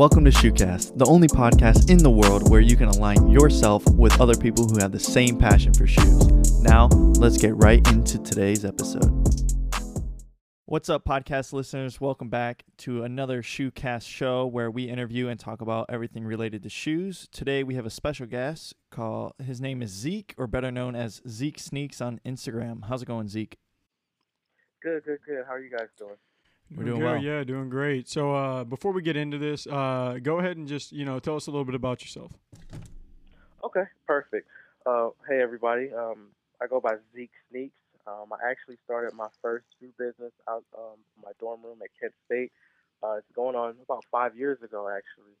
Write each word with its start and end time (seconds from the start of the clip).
Welcome 0.00 0.24
to 0.24 0.30
Shoecast, 0.30 0.96
the 0.96 1.04
only 1.04 1.28
podcast 1.28 1.90
in 1.90 1.98
the 1.98 2.10
world 2.10 2.48
where 2.48 2.62
you 2.62 2.74
can 2.74 2.88
align 2.88 3.28
yourself 3.28 3.84
with 3.90 4.18
other 4.18 4.34
people 4.34 4.66
who 4.66 4.78
have 4.78 4.92
the 4.92 4.98
same 4.98 5.36
passion 5.36 5.74
for 5.74 5.86
shoes. 5.86 6.58
Now, 6.62 6.86
let's 7.18 7.36
get 7.36 7.54
right 7.56 7.86
into 7.88 8.18
today's 8.18 8.64
episode. 8.64 9.10
What's 10.64 10.88
up, 10.88 11.04
podcast 11.04 11.52
listeners? 11.52 12.00
Welcome 12.00 12.30
back 12.30 12.64
to 12.78 13.04
another 13.04 13.42
Shoecast 13.42 14.08
show 14.08 14.46
where 14.46 14.70
we 14.70 14.84
interview 14.84 15.28
and 15.28 15.38
talk 15.38 15.60
about 15.60 15.84
everything 15.90 16.24
related 16.24 16.62
to 16.62 16.70
shoes. 16.70 17.28
Today 17.30 17.62
we 17.62 17.74
have 17.74 17.84
a 17.84 17.90
special 17.90 18.24
guest 18.24 18.74
called 18.90 19.34
his 19.44 19.60
name 19.60 19.82
is 19.82 19.90
Zeke, 19.90 20.34
or 20.38 20.46
better 20.46 20.70
known 20.70 20.96
as 20.96 21.20
Zeke 21.28 21.58
Sneaks 21.58 22.00
on 22.00 22.20
Instagram. 22.24 22.86
How's 22.88 23.02
it 23.02 23.06
going, 23.06 23.28
Zeke? 23.28 23.58
Good, 24.82 25.04
good, 25.04 25.18
good. 25.26 25.44
How 25.46 25.52
are 25.52 25.60
you 25.60 25.70
guys 25.70 25.88
doing? 25.98 26.16
We're 26.76 26.84
Doing 26.84 27.00
doing 27.00 27.12
well. 27.12 27.22
Yeah, 27.22 27.44
doing 27.44 27.68
great. 27.68 28.08
So 28.08 28.34
uh, 28.34 28.64
before 28.64 28.92
we 28.92 29.02
get 29.02 29.16
into 29.16 29.38
this, 29.38 29.66
uh, 29.66 30.18
go 30.22 30.38
ahead 30.38 30.56
and 30.56 30.68
just 30.68 30.92
you 30.92 31.04
know 31.04 31.18
tell 31.18 31.36
us 31.36 31.46
a 31.46 31.50
little 31.50 31.64
bit 31.64 31.74
about 31.74 32.02
yourself. 32.02 32.32
Okay, 33.64 33.84
perfect. 34.06 34.46
Uh, 34.86 35.10
hey, 35.28 35.40
everybody. 35.42 35.92
Um, 35.92 36.28
I 36.62 36.66
go 36.66 36.80
by 36.80 36.94
Zeke 37.14 37.30
Sneaks. 37.50 37.74
Um, 38.06 38.32
I 38.32 38.50
actually 38.50 38.76
started 38.84 39.14
my 39.14 39.28
first 39.42 39.66
shoe 39.78 39.92
business 39.98 40.32
out 40.48 40.64
um, 40.76 40.98
my 41.22 41.32
dorm 41.38 41.62
room 41.62 41.78
at 41.82 41.90
Kent 42.00 42.12
State. 42.26 42.52
Uh, 43.02 43.14
it's 43.14 43.30
going 43.34 43.56
on 43.56 43.74
about 43.82 44.04
five 44.10 44.36
years 44.36 44.62
ago, 44.62 44.88
actually. 44.88 45.34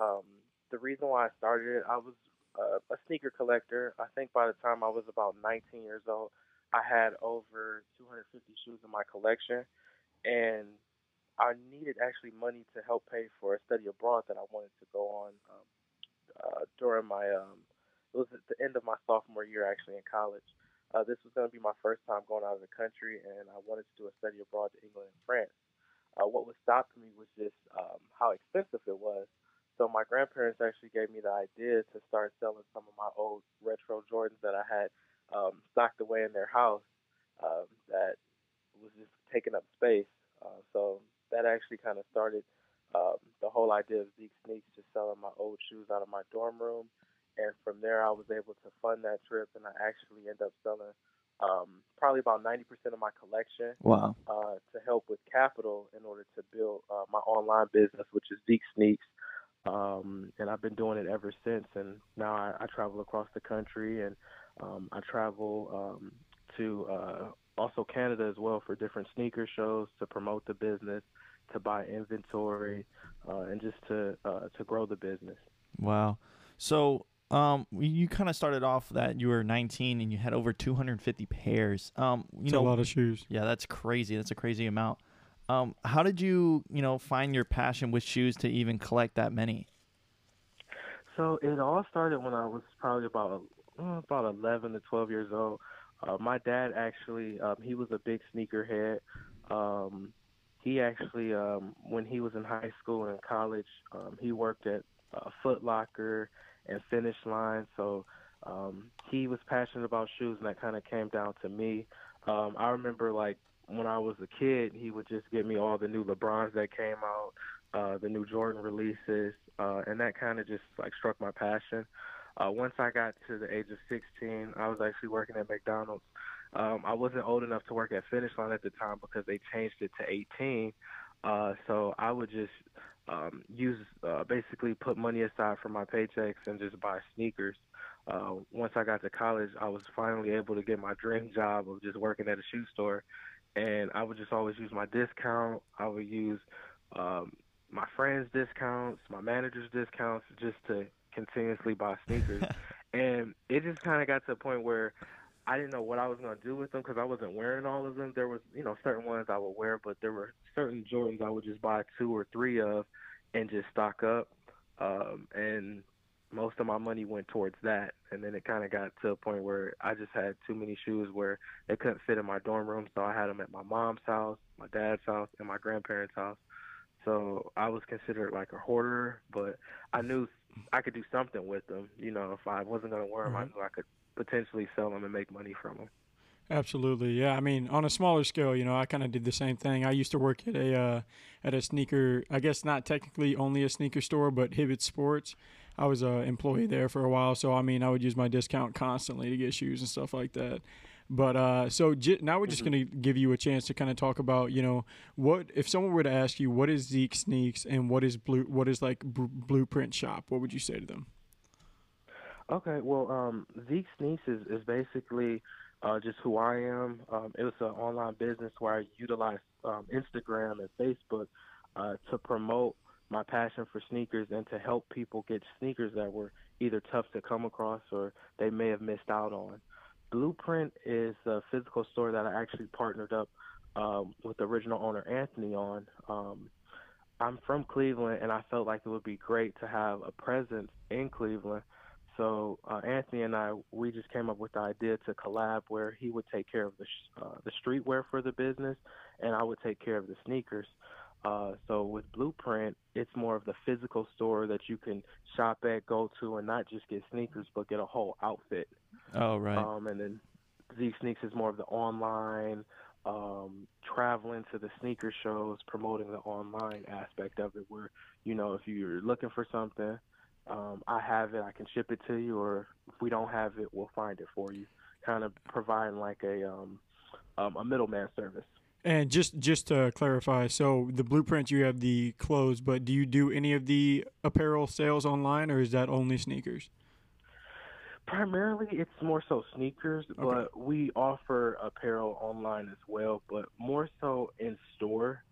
Um, 0.00 0.22
the 0.70 0.78
reason 0.78 1.08
why 1.08 1.26
I 1.26 1.28
started 1.38 1.78
it, 1.78 1.82
I 1.88 1.96
was 1.96 2.14
uh, 2.58 2.78
a 2.92 2.96
sneaker 3.06 3.30
collector. 3.30 3.94
I 3.98 4.04
think 4.14 4.32
by 4.32 4.46
the 4.46 4.54
time 4.62 4.82
I 4.82 4.88
was 4.88 5.04
about 5.08 5.34
19 5.42 5.82
years 5.82 6.02
old, 6.08 6.30
I 6.72 6.80
had 6.86 7.10
over 7.22 7.82
250 7.98 8.44
shoes 8.64 8.78
in 8.84 8.90
my 8.90 9.02
collection, 9.10 9.64
and 10.24 10.66
I 11.38 11.54
needed 11.70 12.02
actually 12.02 12.34
money 12.34 12.66
to 12.74 12.82
help 12.82 13.06
pay 13.10 13.30
for 13.38 13.54
a 13.54 13.62
study 13.66 13.86
abroad 13.86 14.26
that 14.26 14.36
I 14.36 14.46
wanted 14.50 14.74
to 14.82 14.86
go 14.90 15.06
on 15.26 15.32
um, 15.50 15.66
uh, 16.34 16.64
during 16.78 17.06
my. 17.06 17.26
Um, 17.30 17.62
it 18.14 18.18
was 18.18 18.30
at 18.32 18.42
the 18.48 18.58
end 18.64 18.74
of 18.74 18.82
my 18.88 18.96
sophomore 19.06 19.44
year, 19.44 19.68
actually, 19.68 20.00
in 20.00 20.06
college. 20.08 20.46
Uh, 20.96 21.04
this 21.04 21.20
was 21.20 21.30
going 21.36 21.44
to 21.44 21.52
be 21.52 21.60
my 21.60 21.76
first 21.84 22.00
time 22.08 22.24
going 22.24 22.42
out 22.42 22.56
of 22.56 22.64
the 22.64 22.72
country, 22.72 23.20
and 23.20 23.44
I 23.52 23.60
wanted 23.68 23.84
to 23.84 23.94
do 24.00 24.08
a 24.08 24.14
study 24.18 24.40
abroad 24.40 24.72
to 24.72 24.80
England 24.80 25.12
and 25.12 25.22
France. 25.28 25.52
Uh, 26.16 26.24
what 26.24 26.48
was 26.48 26.56
stopping 26.64 27.04
me 27.04 27.12
was 27.14 27.28
just 27.36 27.54
um, 27.76 28.00
how 28.16 28.32
expensive 28.32 28.80
it 28.88 28.96
was. 28.98 29.28
So 29.76 29.86
my 29.86 30.02
grandparents 30.02 30.58
actually 30.58 30.90
gave 30.90 31.12
me 31.12 31.22
the 31.22 31.30
idea 31.30 31.86
to 31.94 31.98
start 32.08 32.34
selling 32.40 32.66
some 32.74 32.82
of 32.88 32.96
my 32.98 33.12
old 33.14 33.46
retro 33.62 34.02
Jordans 34.10 34.40
that 34.42 34.56
I 34.56 34.66
had 34.66 34.88
um, 35.30 35.62
stocked 35.70 36.00
away 36.00 36.24
in 36.24 36.32
their 36.32 36.50
house 36.50 36.82
um, 37.44 37.70
that 37.92 38.18
was 38.82 38.92
just 38.98 39.12
taking 39.32 39.54
up 39.54 39.64
space. 39.76 40.08
Uh, 40.44 40.60
so 40.72 41.00
that 41.32 41.44
actually 41.44 41.78
kind 41.78 41.98
of 41.98 42.04
started 42.10 42.42
um, 42.94 43.20
the 43.42 43.48
whole 43.48 43.72
idea 43.72 44.00
of 44.00 44.06
Zeke 44.18 44.32
Sneaks, 44.46 44.66
just 44.74 44.88
selling 44.94 45.20
my 45.20 45.30
old 45.38 45.58
shoes 45.68 45.86
out 45.92 46.02
of 46.02 46.08
my 46.08 46.22
dorm 46.32 46.58
room. 46.58 46.86
And 47.36 47.52
from 47.62 47.76
there, 47.80 48.02
I 48.02 48.10
was 48.10 48.26
able 48.30 48.54
to 48.64 48.70
fund 48.82 49.04
that 49.04 49.18
trip, 49.28 49.48
and 49.54 49.64
I 49.66 49.70
actually 49.78 50.26
ended 50.26 50.42
up 50.42 50.52
selling 50.62 50.94
um, 51.40 51.68
probably 51.98 52.20
about 52.20 52.42
90% 52.42 52.64
of 52.92 52.98
my 52.98 53.10
collection 53.18 53.74
Wow. 53.82 54.16
uh, 54.26 54.58
to 54.72 54.78
help 54.84 55.04
with 55.08 55.20
capital 55.30 55.88
in 55.96 56.04
order 56.04 56.24
to 56.36 56.42
build 56.52 56.80
uh, 56.90 57.04
my 57.12 57.20
online 57.20 57.66
business, 57.72 58.06
which 58.12 58.24
is 58.32 58.38
Zeke 58.46 58.62
Sneaks. 58.74 59.06
Um, 59.66 60.32
and 60.38 60.48
I've 60.50 60.62
been 60.62 60.74
doing 60.74 60.98
it 60.98 61.06
ever 61.06 61.32
since. 61.44 61.66
And 61.74 61.96
now 62.16 62.32
I, 62.34 62.54
I 62.60 62.66
travel 62.74 63.00
across 63.00 63.28
the 63.34 63.40
country, 63.40 64.04
and 64.04 64.16
um, 64.60 64.88
I 64.92 65.00
travel 65.08 65.70
um, 66.00 66.12
to 66.58 66.86
uh, 66.90 67.18
also 67.56 67.84
Canada 67.84 68.28
as 68.30 68.36
well 68.38 68.62
for 68.66 68.76
different 68.76 69.08
sneaker 69.14 69.48
shows 69.56 69.88
to 70.00 70.06
promote 70.06 70.44
the 70.46 70.54
business, 70.54 71.02
to 71.52 71.60
buy 71.60 71.84
inventory, 71.86 72.84
uh, 73.28 73.40
and 73.40 73.60
just 73.60 73.76
to 73.88 74.16
uh, 74.26 74.48
to 74.58 74.64
grow 74.64 74.86
the 74.86 74.96
business. 74.96 75.38
Wow. 75.78 76.18
So, 76.56 77.06
um, 77.30 77.66
you 77.72 78.08
kind 78.08 78.28
of 78.28 78.36
started 78.36 78.62
off 78.62 78.88
that 78.90 79.20
you 79.20 79.28
were 79.28 79.44
19 79.44 80.00
and 80.00 80.10
you 80.12 80.18
had 80.18 80.32
over 80.32 80.52
250 80.52 81.26
pairs. 81.26 81.92
Um, 81.96 82.26
you 82.42 82.50
It's 82.50 82.52
know, 82.52 82.60
a 82.60 82.60
lot 82.60 82.78
of 82.78 82.88
shoes. 82.88 83.26
yeah, 83.28 83.44
that's 83.44 83.66
crazy. 83.66 84.16
That's 84.16 84.30
a 84.30 84.34
crazy 84.34 84.66
amount. 84.66 84.98
Um, 85.48 85.74
how 85.84 86.02
did 86.02 86.20
you, 86.20 86.64
you 86.70 86.82
know, 86.82 86.98
find 86.98 87.34
your 87.34 87.44
passion 87.44 87.90
with 87.90 88.02
shoes 88.02 88.36
to 88.38 88.48
even 88.48 88.78
collect 88.78 89.14
that 89.16 89.32
many? 89.32 89.68
So 91.16 91.38
it 91.42 91.58
all 91.58 91.84
started 91.90 92.20
when 92.20 92.34
I 92.34 92.46
was 92.46 92.62
probably 92.80 93.06
about 93.06 93.42
uh, 93.78 93.84
about 94.06 94.24
11 94.34 94.72
to 94.72 94.80
12 94.88 95.10
years 95.10 95.28
old. 95.32 95.60
Uh, 96.06 96.16
my 96.20 96.38
dad 96.38 96.72
actually, 96.76 97.40
um, 97.40 97.56
he 97.62 97.74
was 97.74 97.88
a 97.90 97.98
big 97.98 98.20
sneakerhead. 98.34 98.98
Um, 99.50 100.12
he 100.62 100.80
actually, 100.80 101.34
um, 101.34 101.74
when 101.88 102.04
he 102.04 102.20
was 102.20 102.32
in 102.34 102.44
high 102.44 102.70
school 102.82 103.06
and 103.06 103.20
college, 103.22 103.66
um, 103.92 104.18
he 104.20 104.32
worked 104.32 104.66
at 104.66 104.82
uh, 105.14 105.30
Foot 105.42 105.64
Locker 105.64 106.30
and 106.66 106.80
Finish 106.90 107.16
Line. 107.24 107.66
So 107.76 108.04
um, 108.44 108.90
he 109.10 109.26
was 109.26 109.38
passionate 109.48 109.84
about 109.84 110.08
shoes, 110.18 110.36
and 110.38 110.48
that 110.48 110.60
kind 110.60 110.76
of 110.76 110.84
came 110.84 111.08
down 111.08 111.34
to 111.42 111.48
me. 111.48 111.86
Um, 112.26 112.54
I 112.58 112.70
remember 112.70 113.12
like 113.12 113.38
when 113.66 113.86
I 113.86 113.98
was 113.98 114.16
a 114.22 114.28
kid, 114.38 114.72
he 114.74 114.90
would 114.90 115.08
just 115.08 115.30
get 115.30 115.46
me 115.46 115.58
all 115.58 115.78
the 115.78 115.88
new 115.88 116.04
LeBrons 116.04 116.54
that 116.54 116.76
came 116.76 116.96
out, 117.04 117.32
uh, 117.74 117.98
the 117.98 118.08
new 118.08 118.26
Jordan 118.26 118.62
releases, 118.62 119.34
uh, 119.58 119.82
and 119.86 120.00
that 120.00 120.18
kind 120.18 120.38
of 120.38 120.46
just 120.46 120.62
like 120.78 120.92
struck 120.98 121.20
my 121.20 121.30
passion. 121.30 121.86
Uh, 122.38 122.50
once 122.50 122.72
I 122.78 122.90
got 122.90 123.14
to 123.26 123.38
the 123.38 123.52
age 123.52 123.66
of 123.70 123.78
16, 123.88 124.52
I 124.56 124.68
was 124.68 124.78
actually 124.84 125.08
working 125.08 125.36
at 125.36 125.48
McDonald's. 125.48 126.04
Um, 126.54 126.82
I 126.86 126.94
wasn't 126.94 127.24
old 127.24 127.42
enough 127.42 127.62
to 127.68 127.74
work 127.74 127.92
at 127.92 128.04
Finish 128.10 128.32
Line 128.38 128.52
at 128.52 128.62
the 128.62 128.70
time 128.70 128.96
because 129.00 129.24
they 129.26 129.40
changed 129.52 129.76
it 129.80 129.90
to 130.00 130.08
18. 130.38 130.72
Uh, 131.24 131.54
so 131.66 131.94
I 131.98 132.12
would 132.12 132.30
just 132.30 132.52
um, 133.08 133.42
use 133.54 133.78
uh, 134.06 134.24
basically 134.24 134.74
put 134.74 134.96
money 134.96 135.22
aside 135.22 135.56
for 135.62 135.68
my 135.68 135.84
paychecks 135.84 136.46
and 136.46 136.60
just 136.60 136.78
buy 136.80 136.98
sneakers. 137.14 137.56
Uh, 138.06 138.34
once 138.52 138.72
I 138.76 138.84
got 138.84 139.02
to 139.02 139.10
college, 139.10 139.50
I 139.60 139.68
was 139.68 139.82
finally 139.94 140.30
able 140.30 140.54
to 140.54 140.62
get 140.62 140.78
my 140.78 140.94
dream 141.00 141.30
job 141.34 141.68
of 141.68 141.82
just 141.82 141.96
working 141.96 142.28
at 142.28 142.38
a 142.38 142.42
shoe 142.50 142.64
store, 142.72 143.02
and 143.56 143.90
I 143.94 144.02
would 144.02 144.16
just 144.16 144.32
always 144.32 144.56
use 144.58 144.70
my 144.72 144.86
discount. 144.86 145.62
I 145.78 145.88
would 145.88 146.08
use 146.08 146.40
um, 146.96 147.32
my 147.70 147.84
friends' 147.96 148.28
discounts, 148.32 149.00
my 149.10 149.20
manager's 149.20 149.70
discounts, 149.72 150.24
just 150.40 150.56
to 150.68 150.86
continuously 151.18 151.74
buy 151.74 151.94
sneakers. 152.06 152.44
and 152.92 153.34
it 153.48 153.62
just 153.64 153.80
kind 153.82 154.00
of 154.00 154.08
got 154.08 154.24
to 154.26 154.32
a 154.32 154.36
point 154.36 154.62
where 154.62 154.92
I 155.46 155.56
didn't 155.56 155.72
know 155.72 155.82
what 155.82 155.98
I 155.98 156.06
was 156.08 156.18
going 156.20 156.36
to 156.36 156.44
do 156.44 156.56
with 156.56 156.72
them 156.72 156.82
because 156.82 156.98
I 156.98 157.04
wasn't 157.04 157.32
wearing 157.32 157.66
all 157.66 157.86
of 157.86 157.96
them. 157.96 158.12
There 158.14 158.28
was, 158.28 158.40
you 158.54 158.64
know, 158.64 158.76
certain 158.84 159.04
ones 159.04 159.26
I 159.28 159.38
would 159.38 159.54
wear, 159.56 159.80
but 159.82 159.96
there 160.00 160.12
were 160.12 160.34
certain 160.54 160.84
Jordans 160.92 161.22
I 161.22 161.30
would 161.30 161.44
just 161.44 161.62
buy 161.62 161.82
two 161.98 162.14
or 162.14 162.26
three 162.32 162.60
of 162.60 162.84
and 163.34 163.50
just 163.50 163.66
stock 163.72 164.02
up. 164.02 164.28
Um, 164.78 165.26
and 165.34 165.82
most 166.30 166.56
of 166.58 166.66
my 166.66 166.78
money 166.78 167.04
went 167.04 167.28
towards 167.28 167.56
that. 167.62 167.94
And 168.12 168.22
then 168.22 168.34
it 168.34 168.44
kind 168.44 168.64
of 168.64 168.70
got 168.70 168.92
to 169.02 169.08
a 169.08 169.16
point 169.16 169.42
where 169.42 169.72
I 169.80 169.94
just 169.94 170.10
had 170.12 170.34
too 170.46 170.54
many 170.54 170.76
shoes 170.84 171.08
where 171.12 171.38
they 171.66 171.76
couldn't 171.76 172.00
fit 172.06 172.18
in 172.18 172.26
my 172.26 172.38
dorm 172.40 172.68
room. 172.68 172.86
So 172.94 173.02
I 173.02 173.14
had 173.14 173.28
them 173.28 173.40
at 173.40 173.50
my 173.50 173.62
mom's 173.62 174.00
house, 174.04 174.38
my 174.58 174.66
dad's 174.72 175.02
house, 175.06 175.28
and 175.38 175.48
my 175.48 175.56
grandparents' 175.58 176.14
house. 176.14 176.36
So 177.04 177.52
I 177.56 177.70
was 177.70 177.82
considered 177.88 178.32
like 178.34 178.52
a 178.52 178.58
hoarder, 178.58 179.22
but 179.32 179.56
I 179.94 180.02
knew 180.02 180.28
I 180.72 180.82
could 180.82 180.94
do 180.94 181.04
something 181.10 181.46
with 181.46 181.66
them. 181.66 181.88
You 181.98 182.10
know, 182.10 182.32
if 182.32 182.46
I 182.46 182.62
wasn't 182.62 182.92
going 182.92 183.06
to 183.06 183.12
wear 183.12 183.24
them, 183.24 183.36
I 183.36 183.44
Mhm. 183.44 183.54
knew 183.54 183.62
I 183.62 183.68
could 183.68 183.84
potentially 184.16 184.68
sell 184.76 184.90
them 184.90 185.04
and 185.04 185.12
make 185.12 185.30
money 185.30 185.54
from 185.54 185.76
them. 185.76 185.90
Absolutely, 186.50 187.12
yeah. 187.12 187.36
I 187.36 187.40
mean, 187.40 187.68
on 187.68 187.84
a 187.84 187.90
smaller 187.90 188.24
scale, 188.24 188.56
you 188.56 188.64
know, 188.64 188.74
I 188.74 188.86
kind 188.86 189.02
of 189.02 189.12
did 189.12 189.24
the 189.24 189.32
same 189.32 189.56
thing. 189.56 189.84
I 189.84 189.90
used 189.90 190.10
to 190.12 190.18
work 190.18 190.48
at 190.48 190.56
a 190.56 190.74
uh, 190.74 191.00
at 191.44 191.52
a 191.52 191.60
sneaker, 191.60 192.24
I 192.30 192.40
guess 192.40 192.64
not 192.64 192.86
technically 192.86 193.36
only 193.36 193.62
a 193.62 193.68
sneaker 193.68 194.00
store, 194.00 194.30
but 194.30 194.52
Hibbett 194.52 194.80
Sports. 194.80 195.36
I 195.76 195.86
was 195.86 196.02
a 196.02 196.22
employee 196.22 196.66
there 196.66 196.88
for 196.88 197.04
a 197.04 197.08
while, 197.08 197.34
so 197.34 197.52
I 197.52 197.60
mean, 197.62 197.82
I 197.82 197.90
would 197.90 198.02
use 198.02 198.16
my 198.16 198.28
discount 198.28 198.74
constantly 198.74 199.28
to 199.30 199.36
get 199.36 199.52
shoes 199.52 199.80
and 199.80 199.88
stuff 199.88 200.14
like 200.14 200.32
that. 200.32 200.62
But 201.10 201.36
uh, 201.36 201.70
so 201.70 201.94
j- 201.94 202.18
now 202.20 202.38
we're 202.38 202.46
just 202.48 202.62
Mhm. 202.62 202.70
going 202.70 202.86
to 202.86 202.96
give 202.96 203.16
you 203.16 203.32
a 203.32 203.36
chance 203.38 203.66
to 203.66 203.74
kind 203.74 203.90
of 203.90 203.96
talk 203.96 204.18
about, 204.18 204.52
you 204.52 204.60
know, 204.62 204.84
what 205.16 205.50
if 205.54 205.66
someone 205.68 205.92
were 205.92 206.02
to 206.02 206.10
ask 206.10 206.38
you 206.38 206.50
what 206.50 206.68
is 206.68 206.82
Zeke 206.86 207.14
Sneaks 207.14 207.64
and 207.64 207.88
what 207.88 208.04
is 208.04 208.16
blue, 208.18 208.42
what 208.44 208.68
is 208.68 208.82
like 208.82 209.04
Br- 209.04 209.24
Blueprint 209.30 209.94
Shop? 209.94 210.26
What 210.28 210.40
would 210.42 210.52
you 210.52 210.58
say 210.58 210.78
to 210.80 210.86
them? 210.86 211.06
Okay, 212.50 212.80
well, 212.82 213.10
um, 213.10 213.46
Zeke 213.68 213.86
Sneaks 213.98 214.22
is, 214.26 214.40
is 214.48 214.62
basically 214.66 215.42
uh, 215.82 215.98
just 216.00 216.18
who 216.22 216.36
I 216.38 216.56
am. 216.56 217.00
Um, 217.10 217.32
it 217.38 217.44
was 217.44 217.52
an 217.60 217.66
online 217.68 218.14
business 218.18 218.52
where 218.58 218.78
I 218.78 218.84
utilized 218.98 219.40
um, 219.64 219.86
Instagram 219.94 220.56
and 220.60 220.68
Facebook 220.78 221.26
uh, 221.76 221.94
to 222.10 222.18
promote 222.18 222.74
my 223.10 223.22
passion 223.22 223.66
for 223.72 223.80
sneakers 223.88 224.28
and 224.30 224.46
to 224.50 224.58
help 224.58 224.86
people 224.90 225.24
get 225.28 225.42
sneakers 225.58 225.92
that 225.94 226.12
were 226.12 226.32
either 226.60 226.82
tough 226.90 227.06
to 227.12 227.22
come 227.22 227.44
across 227.44 227.80
or 227.92 228.12
they 228.38 228.50
may 228.50 228.68
have 228.68 228.80
missed 228.82 229.08
out 229.08 229.32
on. 229.32 229.60
Blueprint 230.10 230.72
is 230.84 231.14
a 231.26 231.40
physical 231.50 231.86
store 231.92 232.12
that 232.12 232.26
I 232.26 232.40
actually 232.40 232.66
partnered 232.66 233.12
up 233.12 233.28
um, 233.76 234.14
with 234.24 234.36
the 234.38 234.44
original 234.44 234.80
owner 234.82 235.06
Anthony 235.08 235.54
on. 235.54 235.86
Um, 236.08 236.50
I'm 237.20 237.38
from 237.46 237.64
Cleveland, 237.64 238.20
and 238.22 238.30
I 238.30 238.42
felt 238.50 238.66
like 238.66 238.82
it 238.84 238.88
would 238.88 239.04
be 239.04 239.16
great 239.16 239.54
to 239.60 239.66
have 239.66 240.00
a 240.06 240.12
presence 240.12 240.70
in 240.90 241.10
Cleveland. 241.10 241.62
So 242.16 242.58
uh, 242.68 242.80
Anthony 242.86 243.22
and 243.22 243.34
I, 243.34 243.52
we 243.70 243.92
just 243.92 244.10
came 244.12 244.28
up 244.28 244.38
with 244.38 244.52
the 244.52 244.60
idea 244.60 244.98
to 245.06 245.14
collab 245.14 245.62
where 245.68 245.96
he 246.00 246.10
would 246.10 246.24
take 246.32 246.50
care 246.50 246.64
of 246.64 246.72
the 246.78 246.84
sh- 246.84 247.22
uh, 247.22 247.36
the 247.44 247.52
streetwear 247.64 248.02
for 248.10 248.22
the 248.22 248.32
business, 248.32 248.76
and 249.20 249.34
I 249.34 249.42
would 249.42 249.58
take 249.64 249.78
care 249.84 249.96
of 249.96 250.06
the 250.06 250.16
sneakers. 250.24 250.66
Uh, 251.24 251.52
so 251.66 251.82
with 251.84 252.10
Blueprint, 252.12 252.76
it's 252.94 253.10
more 253.16 253.36
of 253.36 253.44
the 253.44 253.54
physical 253.66 254.06
store 254.14 254.46
that 254.46 254.60
you 254.68 254.76
can 254.76 255.02
shop 255.36 255.58
at, 255.64 255.86
go 255.86 256.10
to, 256.20 256.36
and 256.38 256.46
not 256.46 256.68
just 256.68 256.88
get 256.88 257.02
sneakers, 257.10 257.46
but 257.54 257.68
get 257.68 257.80
a 257.80 257.84
whole 257.86 258.16
outfit. 258.22 258.68
Oh, 259.14 259.36
right. 259.36 259.58
Um, 259.58 259.86
and 259.86 260.00
then 260.00 260.20
Zeke 260.78 260.94
Sneaks 261.00 261.22
is 261.22 261.34
more 261.34 261.50
of 261.50 261.56
the 261.56 261.64
online, 261.64 262.64
um, 263.06 263.66
traveling 263.94 264.44
to 264.52 264.58
the 264.58 264.68
sneaker 264.80 265.12
shows, 265.22 265.58
promoting 265.66 266.10
the 266.10 266.18
online 266.18 266.84
aspect 266.88 267.38
of 267.40 267.56
it. 267.56 267.64
Where 267.68 267.90
you 268.24 268.34
know, 268.34 268.54
if 268.54 268.62
you're 268.66 269.00
looking 269.00 269.30
for 269.34 269.46
something, 269.50 269.98
um, 270.46 270.82
I 270.86 271.00
have 271.00 271.34
it, 271.34 271.42
I 271.42 271.52
can 271.52 271.66
ship 271.74 271.90
it 271.90 272.00
to 272.06 272.16
you, 272.16 272.38
or 272.38 272.68
if 272.88 272.94
we 273.00 273.10
don't 273.10 273.30
have 273.30 273.58
it, 273.58 273.68
we'll 273.72 273.90
find 273.94 274.18
it 274.20 274.26
for 274.34 274.52
you. 274.52 274.66
Kind 275.04 275.24
of 275.24 275.32
providing 275.44 275.98
like 275.98 276.22
a 276.22 276.48
um, 276.48 276.80
um, 277.38 277.56
a 277.56 277.64
middleman 277.64 278.08
service. 278.16 278.44
And 278.84 279.10
just 279.10 279.38
just 279.38 279.66
to 279.68 279.90
clarify, 279.94 280.46
so 280.46 280.88
the 280.92 281.04
blueprint 281.04 281.50
you 281.50 281.64
have 281.64 281.80
the 281.80 282.12
clothes, 282.18 282.60
but 282.60 282.84
do 282.84 282.92
you 282.92 283.06
do 283.06 283.30
any 283.30 283.52
of 283.52 283.66
the 283.66 284.04
apparel 284.22 284.66
sales 284.66 285.04
online, 285.04 285.50
or 285.50 285.60
is 285.60 285.72
that 285.72 285.88
only 285.88 286.18
sneakers? 286.18 286.70
Primarily, 288.08 288.66
it's 288.72 288.90
more 289.02 289.22
so 289.28 289.44
sneakers, 289.54 290.06
but 290.20 290.56
we 290.58 290.90
offer 290.96 291.54
apparel 291.62 292.18
online 292.20 292.68
as 292.70 292.78
well, 292.88 293.22
but 293.30 293.46
more 293.58 293.88
so 294.00 294.32
in 294.40 294.58
store. 294.76 295.24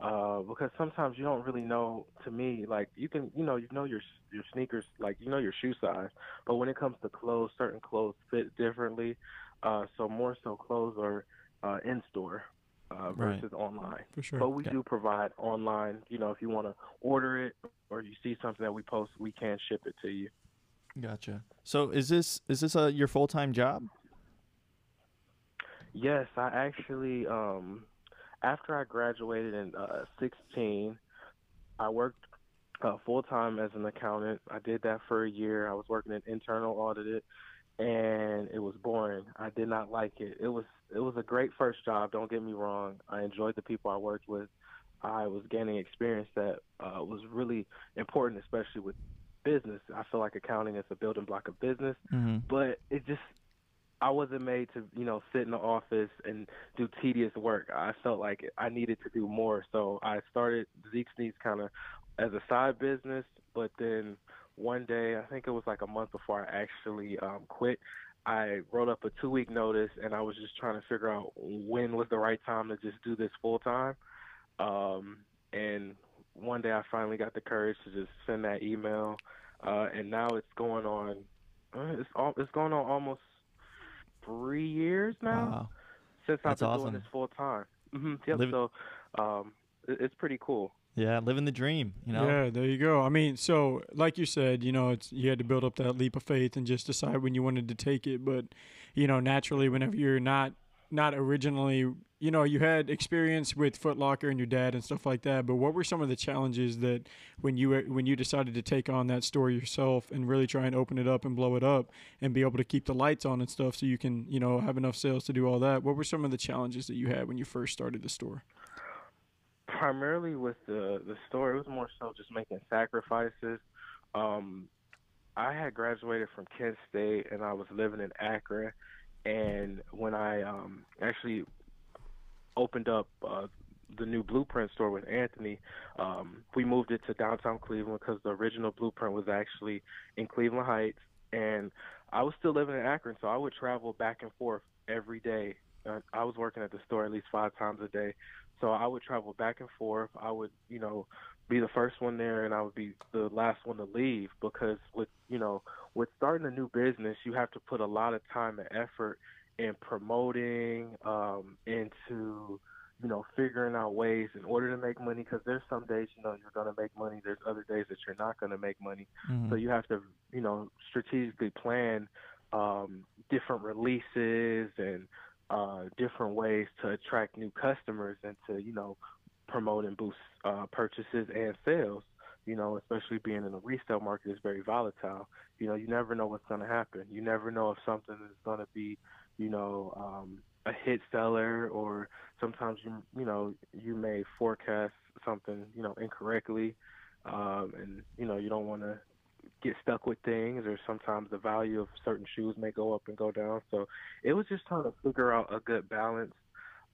Uh, 0.00 0.40
because 0.40 0.70
sometimes 0.78 1.18
you 1.18 1.24
don't 1.24 1.44
really 1.46 1.62
know. 1.62 2.06
To 2.24 2.30
me, 2.30 2.66
like 2.68 2.88
you 2.96 3.08
can, 3.08 3.30
you 3.36 3.44
know, 3.44 3.56
you 3.56 3.68
know 3.72 3.84
your 3.84 4.00
your 4.32 4.44
sneakers, 4.52 4.86
like 4.98 5.16
you 5.20 5.30
know 5.30 5.38
your 5.38 5.52
shoe 5.60 5.74
size, 5.80 6.10
but 6.46 6.56
when 6.56 6.68
it 6.68 6.76
comes 6.76 6.96
to 7.02 7.08
clothes, 7.10 7.50
certain 7.58 7.80
clothes 7.80 8.16
fit 8.30 8.54
differently. 8.56 9.16
Uh, 9.62 9.86
so 9.96 10.08
more 10.08 10.36
so 10.42 10.56
clothes 10.56 10.96
are 10.98 11.26
uh, 11.62 11.78
in 11.84 12.02
store 12.10 12.44
uh, 12.90 13.12
Right. 13.16 13.44
versus 13.44 13.52
online. 13.52 14.04
For 14.14 14.22
sure. 14.22 14.40
But 14.40 14.50
we 14.50 14.64
Okay. 14.64 14.76
do 14.76 14.82
provide 14.84 15.32
online. 15.38 16.02
You 16.08 16.18
know, 16.18 16.30
if 16.30 16.42
you 16.42 16.50
want 16.50 16.66
to 16.68 16.74
order 17.00 17.46
it 17.46 17.54
or 17.90 18.02
you 18.02 18.12
see 18.22 18.36
something 18.42 18.64
that 18.64 18.72
we 18.72 18.82
post, 18.82 19.12
we 19.18 19.32
can 19.32 19.58
ship 19.68 19.80
it 19.86 19.94
to 20.02 20.08
you. 20.08 20.28
Gotcha. 21.00 21.42
So 21.62 21.90
is 21.90 22.08
this 22.08 22.40
is 22.48 22.60
this 22.60 22.74
a 22.74 22.90
your 22.90 23.08
full 23.08 23.26
time 23.26 23.52
job? 23.52 23.84
Yes, 25.92 26.26
I 26.36 26.48
actually 26.48 27.26
um 27.26 27.84
after 28.42 28.78
I 28.78 28.84
graduated 28.84 29.54
in 29.54 29.74
uh 29.74 30.04
16, 30.20 30.98
I 31.78 31.88
worked 31.90 32.24
uh, 32.82 32.96
full 33.04 33.22
time 33.22 33.58
as 33.58 33.70
an 33.74 33.84
accountant. 33.84 34.40
I 34.50 34.58
did 34.58 34.82
that 34.82 35.00
for 35.08 35.24
a 35.24 35.30
year. 35.30 35.68
I 35.68 35.74
was 35.74 35.86
working 35.88 36.12
in 36.12 36.22
internal 36.26 36.78
audit 36.78 37.24
and 37.78 38.48
it 38.52 38.58
was 38.58 38.74
boring. 38.82 39.24
I 39.36 39.50
did 39.50 39.68
not 39.68 39.90
like 39.90 40.14
it. 40.20 40.38
It 40.40 40.48
was 40.48 40.64
it 40.94 41.00
was 41.00 41.14
a 41.16 41.22
great 41.22 41.50
first 41.58 41.84
job, 41.84 42.12
don't 42.12 42.30
get 42.30 42.42
me 42.42 42.52
wrong. 42.52 42.96
I 43.08 43.22
enjoyed 43.22 43.56
the 43.56 43.62
people 43.62 43.90
I 43.90 43.96
worked 43.96 44.28
with. 44.28 44.48
I 45.02 45.26
was 45.26 45.42
gaining 45.50 45.76
experience 45.76 46.28
that 46.36 46.56
uh, 46.80 47.04
was 47.04 47.20
really 47.30 47.66
important, 47.96 48.40
especially 48.42 48.80
with 48.80 48.94
like 50.26 50.36
accounting 50.44 50.76
is 50.76 50.84
a 50.90 50.96
building 50.96 51.24
block 51.24 51.48
of 51.48 51.58
business 51.60 51.96
Mm-hmm. 52.12 52.38
but 52.48 52.78
it 52.90 53.06
just 53.06 53.20
I 54.00 54.10
wasn't 54.10 54.42
made 54.42 54.68
to 54.74 54.84
you 54.94 55.04
know 55.04 55.22
sit 55.32 55.42
in 55.42 55.50
the 55.52 55.56
office 55.56 56.10
and 56.24 56.46
do 56.76 56.88
tedious 57.00 57.34
work. 57.34 57.66
I 57.74 57.92
felt 58.02 58.18
like 58.18 58.40
I 58.58 58.68
needed 58.68 58.98
to 59.04 59.10
do 59.18 59.26
more, 59.26 59.64
so 59.72 59.98
I 60.02 60.18
started 60.30 60.66
Zeke 60.92 61.06
Sneaks 61.16 61.38
kind 61.42 61.60
of 61.60 61.70
as 62.18 62.30
a 62.32 62.42
side 62.48 62.78
business. 62.78 63.24
But 63.54 63.70
then 63.78 64.16
one 64.56 64.84
day, 64.84 65.16
I 65.16 65.22
think 65.30 65.46
it 65.46 65.50
was 65.50 65.64
like 65.66 65.82
a 65.82 65.86
month 65.86 66.12
before 66.12 66.46
I 66.46 66.62
actually 66.62 67.18
um, 67.20 67.40
quit. 67.48 67.78
I 68.26 68.60
wrote 68.70 68.90
up 68.90 69.04
a 69.04 69.10
two 69.20 69.30
week 69.30 69.48
notice, 69.50 69.90
and 70.02 70.14
I 70.14 70.20
was 70.20 70.36
just 70.36 70.56
trying 70.60 70.74
to 70.74 70.86
figure 70.88 71.10
out 71.10 71.32
when 71.36 71.96
was 71.96 72.08
the 72.10 72.18
right 72.18 72.40
time 72.44 72.68
to 72.68 72.76
just 72.76 73.02
do 73.02 73.16
this 73.16 73.30
full 73.40 73.60
time. 73.60 73.94
Um, 74.58 75.18
and 75.52 75.94
one 76.34 76.60
day, 76.60 76.72
I 76.72 76.82
finally 76.90 77.16
got 77.16 77.34
the 77.34 77.40
courage 77.40 77.76
to 77.84 77.90
just 77.92 78.12
send 78.26 78.44
that 78.44 78.62
email, 78.62 79.16
uh, 79.62 79.88
and 79.94 80.10
now 80.10 80.28
it's 80.30 80.46
going 80.56 80.86
on 80.86 81.16
uh, 81.74 81.96
It's 82.00 82.08
all, 82.14 82.32
it's 82.36 82.50
going 82.52 82.72
on 82.72 82.86
almost 82.86 83.20
three 84.24 84.66
years 84.66 85.14
now 85.22 85.46
Wow. 85.46 85.68
since 86.26 86.40
I've 86.44 86.50
That's 86.50 86.60
been 86.60 86.68
awesome. 86.70 86.82
doing 86.90 86.94
this 86.94 87.10
full 87.12 87.28
time. 87.28 87.64
hmm 87.92 88.14
Yep. 88.26 88.38
Live- 88.38 88.50
So 88.50 88.70
um, 89.18 89.52
it, 89.88 89.98
it's 90.00 90.14
pretty 90.14 90.38
cool. 90.40 90.72
Yeah, 90.94 91.18
living 91.18 91.44
the 91.44 91.52
dream. 91.52 91.92
You 92.06 92.14
know. 92.14 92.26
Yeah, 92.26 92.48
there 92.50 92.64
you 92.64 92.78
go. 92.78 93.02
I 93.02 93.10
mean, 93.10 93.36
so 93.36 93.82
like 93.92 94.16
you 94.16 94.24
said, 94.24 94.64
you 94.64 94.72
know, 94.72 94.88
it's 94.90 95.12
you 95.12 95.28
had 95.28 95.36
to 95.38 95.44
build 95.44 95.62
up 95.62 95.76
that 95.76 95.98
leap 95.98 96.16
of 96.16 96.22
faith 96.22 96.56
and 96.56 96.66
just 96.66 96.86
decide 96.86 97.18
when 97.18 97.34
you 97.34 97.42
wanted 97.42 97.68
to 97.68 97.74
take 97.74 98.06
it. 98.06 98.24
But 98.24 98.46
you 98.94 99.06
know, 99.06 99.20
naturally, 99.20 99.68
whenever 99.68 99.94
you're 99.94 100.20
not 100.20 100.54
not 100.90 101.14
originally, 101.14 101.92
you 102.18 102.30
know, 102.30 102.44
you 102.44 102.58
had 102.58 102.90
experience 102.90 103.56
with 103.56 103.76
Foot 103.76 103.98
Locker 103.98 104.28
and 104.28 104.38
your 104.38 104.46
dad 104.46 104.74
and 104.74 104.82
stuff 104.82 105.06
like 105.06 105.22
that. 105.22 105.46
But 105.46 105.56
what 105.56 105.74
were 105.74 105.84
some 105.84 106.00
of 106.00 106.08
the 106.08 106.16
challenges 106.16 106.78
that 106.78 107.08
when 107.40 107.56
you 107.56 107.76
when 107.88 108.06
you 108.06 108.16
decided 108.16 108.54
to 108.54 108.62
take 108.62 108.88
on 108.88 109.06
that 109.08 109.24
store 109.24 109.50
yourself 109.50 110.10
and 110.10 110.28
really 110.28 110.46
try 110.46 110.66
and 110.66 110.74
open 110.74 110.98
it 110.98 111.06
up 111.06 111.24
and 111.24 111.36
blow 111.36 111.56
it 111.56 111.62
up 111.64 111.90
and 112.20 112.32
be 112.32 112.42
able 112.42 112.58
to 112.58 112.64
keep 112.64 112.86
the 112.86 112.94
lights 112.94 113.24
on 113.24 113.40
and 113.40 113.50
stuff 113.50 113.76
so 113.76 113.86
you 113.86 113.98
can 113.98 114.26
you 114.28 114.40
know 114.40 114.60
have 114.60 114.76
enough 114.76 114.96
sales 114.96 115.24
to 115.24 115.32
do 115.32 115.46
all 115.46 115.58
that? 115.60 115.82
What 115.82 115.96
were 115.96 116.04
some 116.04 116.24
of 116.24 116.30
the 116.30 116.38
challenges 116.38 116.86
that 116.86 116.94
you 116.94 117.08
had 117.08 117.28
when 117.28 117.38
you 117.38 117.44
first 117.44 117.72
started 117.72 118.02
the 118.02 118.08
store? 118.08 118.44
primarily 119.78 120.36
with 120.36 120.56
the 120.66 121.02
the 121.06 121.16
store, 121.28 121.54
it 121.54 121.58
was 121.58 121.66
more 121.66 121.88
so 121.98 122.12
just 122.16 122.30
making 122.32 122.60
sacrifices. 122.70 123.60
Um, 124.14 124.68
I 125.36 125.52
had 125.52 125.74
graduated 125.74 126.28
from 126.34 126.46
Kent 126.56 126.76
State 126.88 127.26
and 127.30 127.42
I 127.42 127.52
was 127.52 127.66
living 127.70 128.00
in 128.00 128.10
Akron, 128.18 128.72
and 129.26 129.82
when 129.90 130.14
I 130.14 130.42
um, 130.42 130.84
actually 131.02 131.44
opened 132.56 132.88
up 132.88 133.08
uh, 133.26 133.46
the 133.98 134.06
new 134.06 134.22
Blueprint 134.22 134.70
store 134.72 134.90
with 134.90 135.04
Anthony, 135.08 135.58
um, 135.98 136.44
we 136.54 136.64
moved 136.64 136.92
it 136.92 137.00
to 137.08 137.14
downtown 137.14 137.58
Cleveland 137.58 138.00
because 138.00 138.20
the 138.22 138.30
original 138.30 138.72
Blueprint 138.78 139.14
was 139.14 139.26
actually 139.28 139.82
in 140.16 140.26
Cleveland 140.26 140.66
Heights, 140.66 140.98
and 141.32 141.72
I 142.12 142.22
was 142.22 142.34
still 142.38 142.52
living 142.52 142.76
in 142.76 142.86
Akron, 142.86 143.16
so 143.20 143.26
I 143.26 143.36
would 143.36 143.52
travel 143.58 143.94
back 143.94 144.18
and 144.22 144.30
forth 144.38 144.62
every 144.88 145.20
day. 145.20 145.56
I 146.12 146.24
was 146.24 146.34
working 146.36 146.62
at 146.62 146.70
the 146.72 146.78
store 146.86 147.04
at 147.04 147.12
least 147.12 147.26
five 147.30 147.52
times 147.58 147.80
a 147.82 147.88
day, 147.88 148.14
so 148.60 148.70
I 148.70 148.86
would 148.86 149.02
travel 149.02 149.34
back 149.38 149.60
and 149.60 149.68
forth. 149.78 150.10
I 150.20 150.30
would, 150.30 150.50
you 150.68 150.78
know, 150.80 151.06
be 151.48 151.60
the 151.60 151.68
first 151.74 152.00
one 152.00 152.16
there, 152.16 152.44
and 152.44 152.52
I 152.54 152.62
would 152.62 152.74
be 152.74 152.92
the 153.12 153.28
last 153.32 153.58
one 153.64 153.76
to 153.76 153.88
leave 153.94 154.30
because 154.40 154.78
with, 154.94 155.08
you 155.28 155.38
know, 155.38 155.62
with 155.96 156.10
starting 156.18 156.46
a 156.46 156.50
new 156.50 156.70
business, 156.74 157.16
you 157.24 157.32
have 157.32 157.50
to 157.52 157.60
put 157.60 157.80
a 157.80 157.86
lot 157.86 158.14
of 158.14 158.20
time 158.32 158.60
and 158.60 158.68
effort 158.72 159.18
in 159.58 159.74
promoting, 159.80 160.94
um, 161.04 161.56
into, 161.66 162.60
you 163.02 163.08
know, 163.08 163.24
figuring 163.34 163.74
out 163.74 163.94
ways 163.94 164.28
in 164.34 164.44
order 164.44 164.70
to 164.70 164.76
make 164.76 165.00
money. 165.00 165.22
Because 165.24 165.40
there's 165.46 165.62
some 165.70 165.86
days, 165.86 166.08
you 166.16 166.22
know, 166.22 166.36
you're 166.40 166.52
gonna 166.54 166.74
make 166.78 166.96
money. 166.96 167.20
There's 167.24 167.38
other 167.48 167.64
days 167.68 167.86
that 167.88 167.98
you're 168.06 168.16
not 168.18 168.38
gonna 168.38 168.58
make 168.58 168.76
money. 168.80 169.08
Mhm. 169.30 169.48
So 169.50 169.56
you 169.56 169.70
have 169.70 169.86
to, 169.88 170.02
you 170.32 170.42
know, 170.42 170.68
strategically 170.90 171.50
plan 171.50 172.08
um, 172.52 173.04
different 173.30 173.62
releases 173.62 174.70
and 174.78 175.08
uh, 175.50 175.84
different 175.96 176.34
ways 176.34 176.66
to 176.82 176.90
attract 176.90 177.36
new 177.36 177.50
customers 177.52 178.18
and 178.22 178.36
to, 178.48 178.58
you 178.58 178.74
know, 178.74 178.96
promote 179.48 179.84
and 179.86 179.96
boost 179.96 180.16
uh, 180.44 180.66
purchases 180.72 181.28
and 181.34 181.56
sales. 181.64 182.02
You 182.46 182.56
know, 182.56 182.78
especially 182.78 183.18
being 183.18 183.44
in 183.44 183.52
the 183.52 183.60
resale 183.62 184.00
market 184.00 184.30
is 184.30 184.38
very 184.42 184.62
volatile. 184.62 185.28
You 185.58 185.66
know, 185.66 185.74
you 185.74 185.88
never 185.88 186.14
know 186.14 186.26
what's 186.26 186.46
going 186.48 186.60
to 186.60 186.66
happen. 186.66 187.04
You 187.10 187.20
never 187.20 187.50
know 187.50 187.70
if 187.72 187.78
something 187.84 188.14
is 188.14 188.36
going 188.44 188.60
to 188.60 188.68
be, 188.72 188.96
you 189.36 189.50
know, 189.50 189.92
um, 189.96 190.38
a 190.66 190.72
hit 190.84 191.00
seller 191.12 191.68
or 191.68 192.08
sometimes 192.40 192.78
you 192.84 192.92
you 193.16 193.24
know 193.24 193.54
you 193.72 193.94
may 193.94 194.22
forecast 194.38 194.92
something 195.24 195.64
you 195.74 195.82
know 195.82 195.94
incorrectly 196.00 196.74
um, 197.24 197.72
and 197.80 198.02
you 198.18 198.26
know 198.26 198.36
you 198.36 198.48
don't 198.48 198.66
want 198.66 198.82
to 198.82 198.98
get 199.62 199.74
stuck 199.80 200.06
with 200.06 200.18
things 200.24 200.64
or 200.66 200.78
sometimes 200.86 201.28
the 201.30 201.38
value 201.38 201.80
of 201.80 201.88
certain 202.04 202.26
shoes 202.34 202.54
may 202.58 202.70
go 202.70 202.92
up 202.92 203.02
and 203.06 203.16
go 203.16 203.30
down 203.30 203.60
so 203.70 203.86
it 204.22 204.32
was 204.32 204.44
just 204.48 204.66
trying 204.66 204.82
to 204.82 204.92
figure 205.02 205.32
out 205.32 205.52
a 205.54 205.60
good 205.60 205.88
balance 205.88 206.34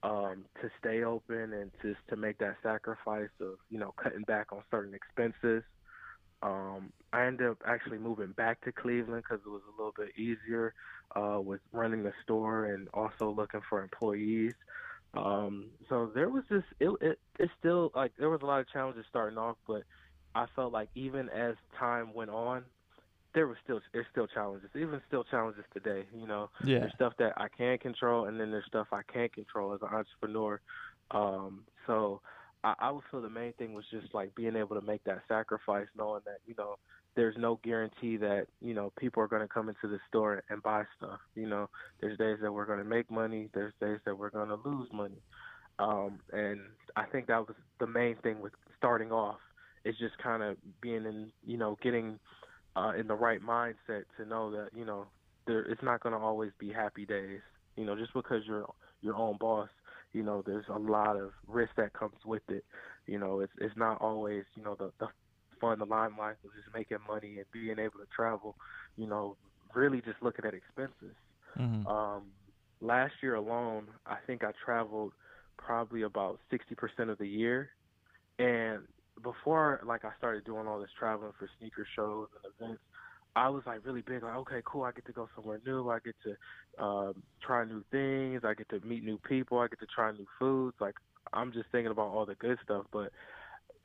um, 0.03 0.45
to 0.61 0.71
stay 0.79 1.05
open 1.05 1.53
and 1.53 1.71
just 1.83 2.01
to 2.09 2.17
make 2.17 2.39
that 2.39 2.57
sacrifice 2.63 3.31
of 3.41 3.55
you 3.71 3.79
know 3.79 3.93
cutting 4.03 4.23
back 4.23 4.53
on 4.53 4.63
certain 4.71 4.95
expenses 4.95 5.63
um, 6.43 6.93
I 7.13 7.27
ended 7.27 7.49
up 7.49 7.59
actually 7.65 7.99
moving 7.99 8.33
back 8.33 8.61
to 8.63 8.73
Cleveland 8.73 9.23
because 9.23 9.45
it 9.47 9.49
was 9.49 9.63
a 9.69 9.77
little 9.77 9.95
bit 9.97 10.19
easier 10.19 10.75
uh, 11.15 11.41
with 11.41 11.61
running 11.73 12.03
the 12.03 12.13
store 12.23 12.67
and 12.67 12.89
also 12.93 13.31
looking 13.31 13.61
for 13.69 13.83
employees. 13.83 14.55
Um, 15.15 15.67
so 15.89 16.11
there 16.15 16.29
was 16.29 16.43
just 16.49 16.67
it, 16.81 16.91
it. 17.01 17.19
It's 17.39 17.53
still 17.59 17.93
like 17.95 18.13
there 18.19 18.31
was 18.31 18.41
a 18.43 18.47
lot 18.47 18.61
of 18.61 18.69
challenges 18.71 19.05
starting 19.09 19.39
off, 19.39 19.57
but 19.69 19.83
I 20.35 20.47
felt 20.57 20.73
like 20.73 20.89
even 20.95 21.29
as 21.29 21.55
time 21.79 22.13
went 22.15 22.31
on, 22.31 22.65
there 23.35 23.47
was 23.47 23.57
still 23.65 23.81
there's 23.93 24.07
still 24.11 24.27
challenges. 24.27 24.71
Even 24.75 25.01
still 25.09 25.25
challenges 25.25 25.65
today. 25.73 26.05
You 26.15 26.27
know, 26.27 26.51
Yeah. 26.65 26.81
there's 26.81 26.93
stuff 26.95 27.15
that 27.19 27.33
I 27.37 27.49
can 27.49 27.79
control, 27.79 28.27
and 28.27 28.39
then 28.39 28.51
there's 28.51 28.67
stuff 28.67 28.89
I 28.93 29.03
can't 29.13 29.33
control 29.33 29.73
as 29.75 29.81
an 29.83 29.89
entrepreneur. 29.89 30.61
Um, 31.11 31.65
so 31.87 32.21
I, 32.65 32.75
I 32.79 32.91
would 32.91 33.05
feel 33.11 33.23
the 33.23 33.31
main 33.31 33.53
thing 33.55 33.75
was 33.75 33.85
just 33.91 34.15
like 34.15 34.35
being 34.35 34.57
able 34.57 34.79
to 34.79 34.87
make 34.87 35.05
that 35.05 35.23
sacrifice, 35.29 35.87
knowing 35.97 36.23
that 36.25 36.39
you 36.47 36.55
know 36.59 36.77
there's 37.15 37.37
no 37.39 37.59
guarantee 37.63 38.17
that 38.19 38.47
you 38.61 38.75
know 38.75 38.93
people 38.99 39.23
are 39.23 39.29
going 39.29 39.43
to 39.43 39.49
come 39.49 39.69
into 39.69 39.89
the 39.89 39.99
store 40.09 40.43
and 40.51 40.63
buy 40.63 40.85
stuff. 40.99 41.21
You 41.35 41.49
know, 41.49 41.69
there's 42.01 42.19
days 42.19 42.39
that 42.43 42.53
we're 42.53 42.67
going 42.67 42.79
to 42.79 42.85
make 42.85 43.11
money, 43.11 43.49
there's 43.55 43.75
days 43.81 43.99
that 44.05 44.17
we're 44.17 44.31
going 44.31 44.49
to 44.49 44.59
lose 44.65 44.89
money. 44.93 45.21
Um, 45.79 46.21
and 46.33 46.61
I 46.97 47.05
think 47.05 47.27
that 47.27 47.47
was 47.47 47.57
the 47.81 47.87
main 47.87 48.17
thing 48.23 48.41
with 48.41 48.53
starting 48.77 49.11
off 49.11 49.39
is 49.85 49.97
just 49.99 50.17
kind 50.19 50.43
of 50.43 50.57
being 50.81 51.05
in, 51.07 51.33
you 51.45 51.57
know, 51.57 51.77
getting 51.83 52.19
uh, 52.77 52.93
in 52.99 53.07
the 53.07 53.15
right 53.15 53.41
mindset 53.41 54.05
to 54.17 54.25
know 54.27 54.51
that, 54.51 54.69
you 54.75 54.85
know, 54.85 55.07
there 55.47 55.61
it's 55.63 55.83
not 55.83 56.03
going 56.03 56.15
to 56.15 56.21
always 56.21 56.51
be 56.59 56.73
happy 56.73 57.05
days. 57.05 57.41
You 57.77 57.85
know, 57.85 57.97
just 57.97 58.13
because 58.15 58.43
you're 58.47 58.67
your 59.01 59.17
own 59.17 59.37
boss, 59.39 59.71
you 60.13 60.23
know, 60.23 60.43
there's 60.45 60.67
a 60.69 60.79
lot 60.79 61.17
of 61.17 61.33
risk 61.47 61.73
that 61.77 61.93
comes 61.93 62.17
with 62.25 62.43
it. 62.49 62.65
You 63.07 63.19
know, 63.19 63.41
it's 63.41 63.53
it's 63.59 63.77
not 63.77 64.01
always, 64.01 64.45
you 64.55 64.63
know, 64.63 64.77
the 64.79 64.93
the 65.01 65.09
fun, 65.61 65.79
the 65.79 65.87
limelight 65.87 66.37
of 66.45 66.51
just 66.55 66.75
making 66.75 66.99
money 67.09 67.37
and 67.39 67.47
being 67.53 67.79
able 67.79 67.99
to 67.99 68.07
travel. 68.15 68.57
You 68.97 69.07
know, 69.07 69.37
really 69.75 70.01
just 70.01 70.23
looking 70.23 70.45
at 70.45 70.55
expenses. 70.55 71.17
Mm-hmm. 71.59 71.87
Um, 71.87 72.23
last 72.81 73.15
year 73.23 73.35
alone, 73.35 73.89
I 74.07 74.17
think 74.27 74.45
I 74.45 74.53
traveled 74.65 75.13
probably 75.57 76.03
about 76.03 76.39
60% 76.53 77.11
of 77.11 77.19
the 77.19 77.29
year. 77.29 77.71
And 78.39 78.83
before 79.23 79.81
like 79.85 80.05
I 80.05 80.11
started 80.19 80.45
doing 80.45 80.67
all 80.67 80.81
this 80.81 80.91
traveling 80.99 81.33
for 81.39 81.49
sneaker 81.59 81.87
shows 81.95 82.29
and 82.43 82.53
events, 82.69 82.83
I 83.35 83.49
was 83.49 83.63
like 83.67 83.85
really 83.85 84.03
big 84.03 84.23
like 84.23 84.37
okay 84.37 84.63
cool 84.65 84.83
I 84.83 84.93
get 84.93 85.07
to 85.07 85.13
go 85.13 85.29
somewhere 85.35 85.61
new 85.65 85.89
I 85.89 85.99
get 85.99 86.15
to 86.25 86.83
um, 86.83 87.23
try 87.45 87.65
new 87.65 87.83
things 87.91 88.43
I 88.45 88.55
get 88.55 88.69
to 88.71 88.81
meet 88.87 89.05
new 89.05 89.19
people 89.19 89.59
I 89.59 89.69
get 89.69 89.81
to 89.81 89.87
try 89.87 90.13
new 90.13 90.27
foods 90.39 90.77
like 90.81 90.95
I'm 91.33 91.53
just 91.53 91.67
thinking 91.73 91.91
about 91.93 92.09
all 92.09 92.27
the 92.27 92.35
good 92.35 92.59
stuff 92.65 92.87
but 92.93 93.11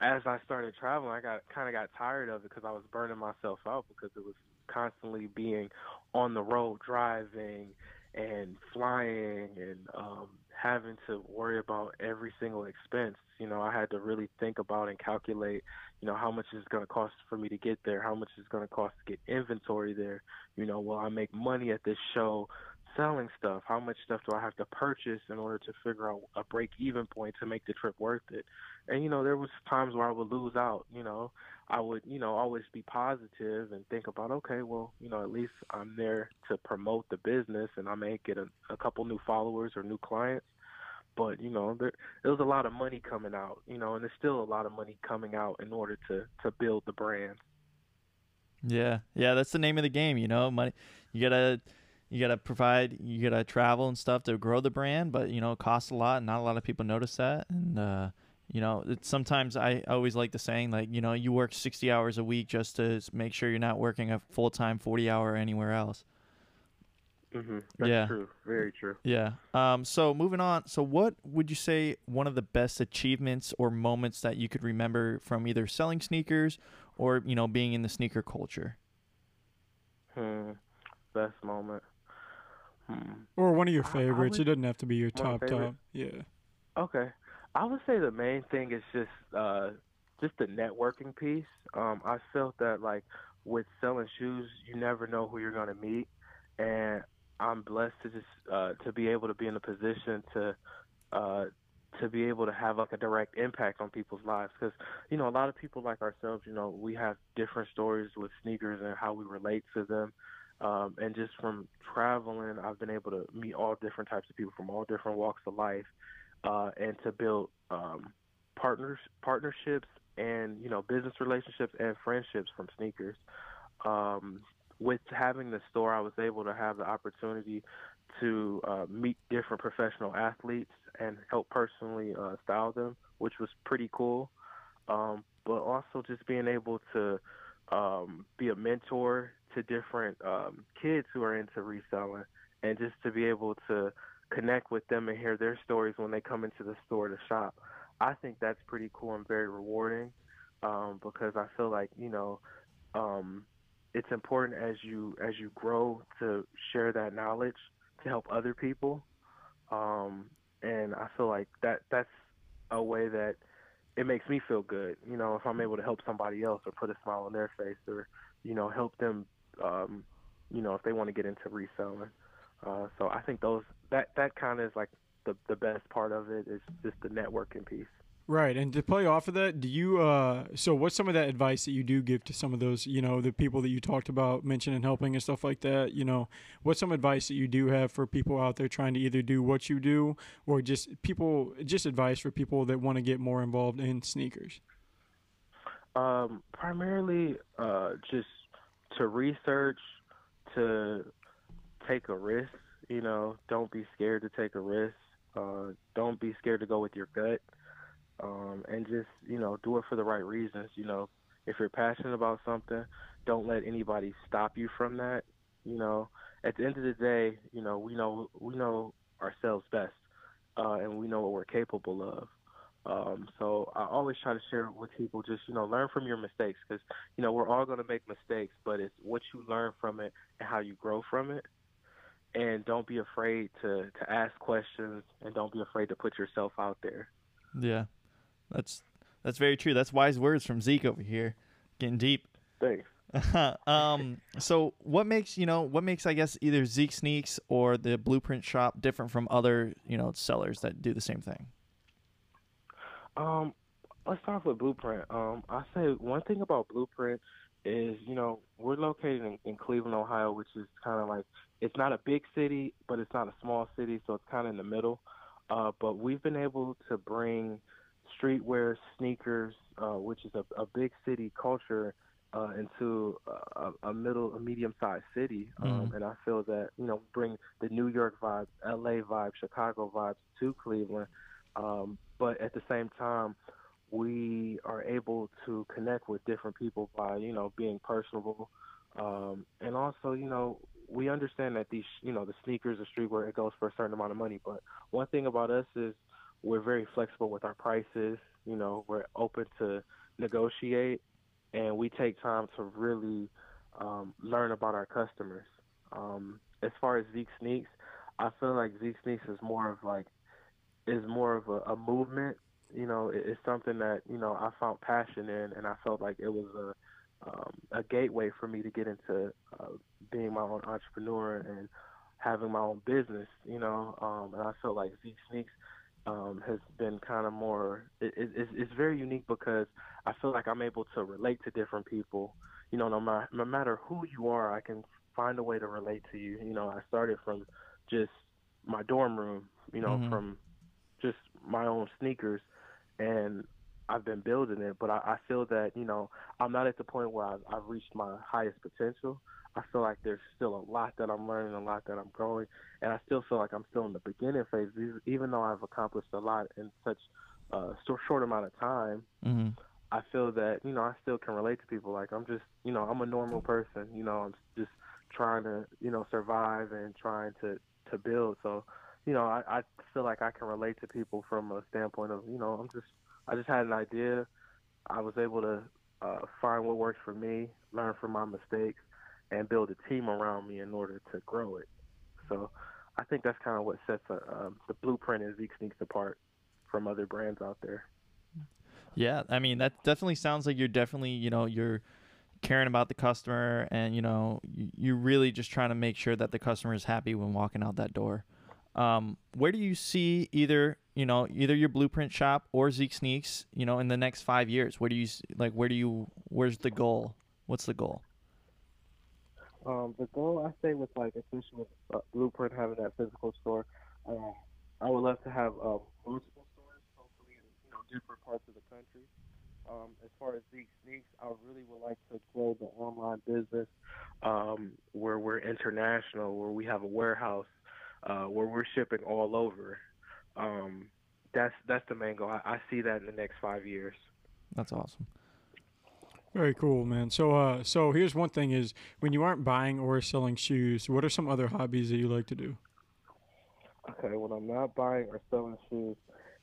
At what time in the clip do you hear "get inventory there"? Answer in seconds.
19.12-20.24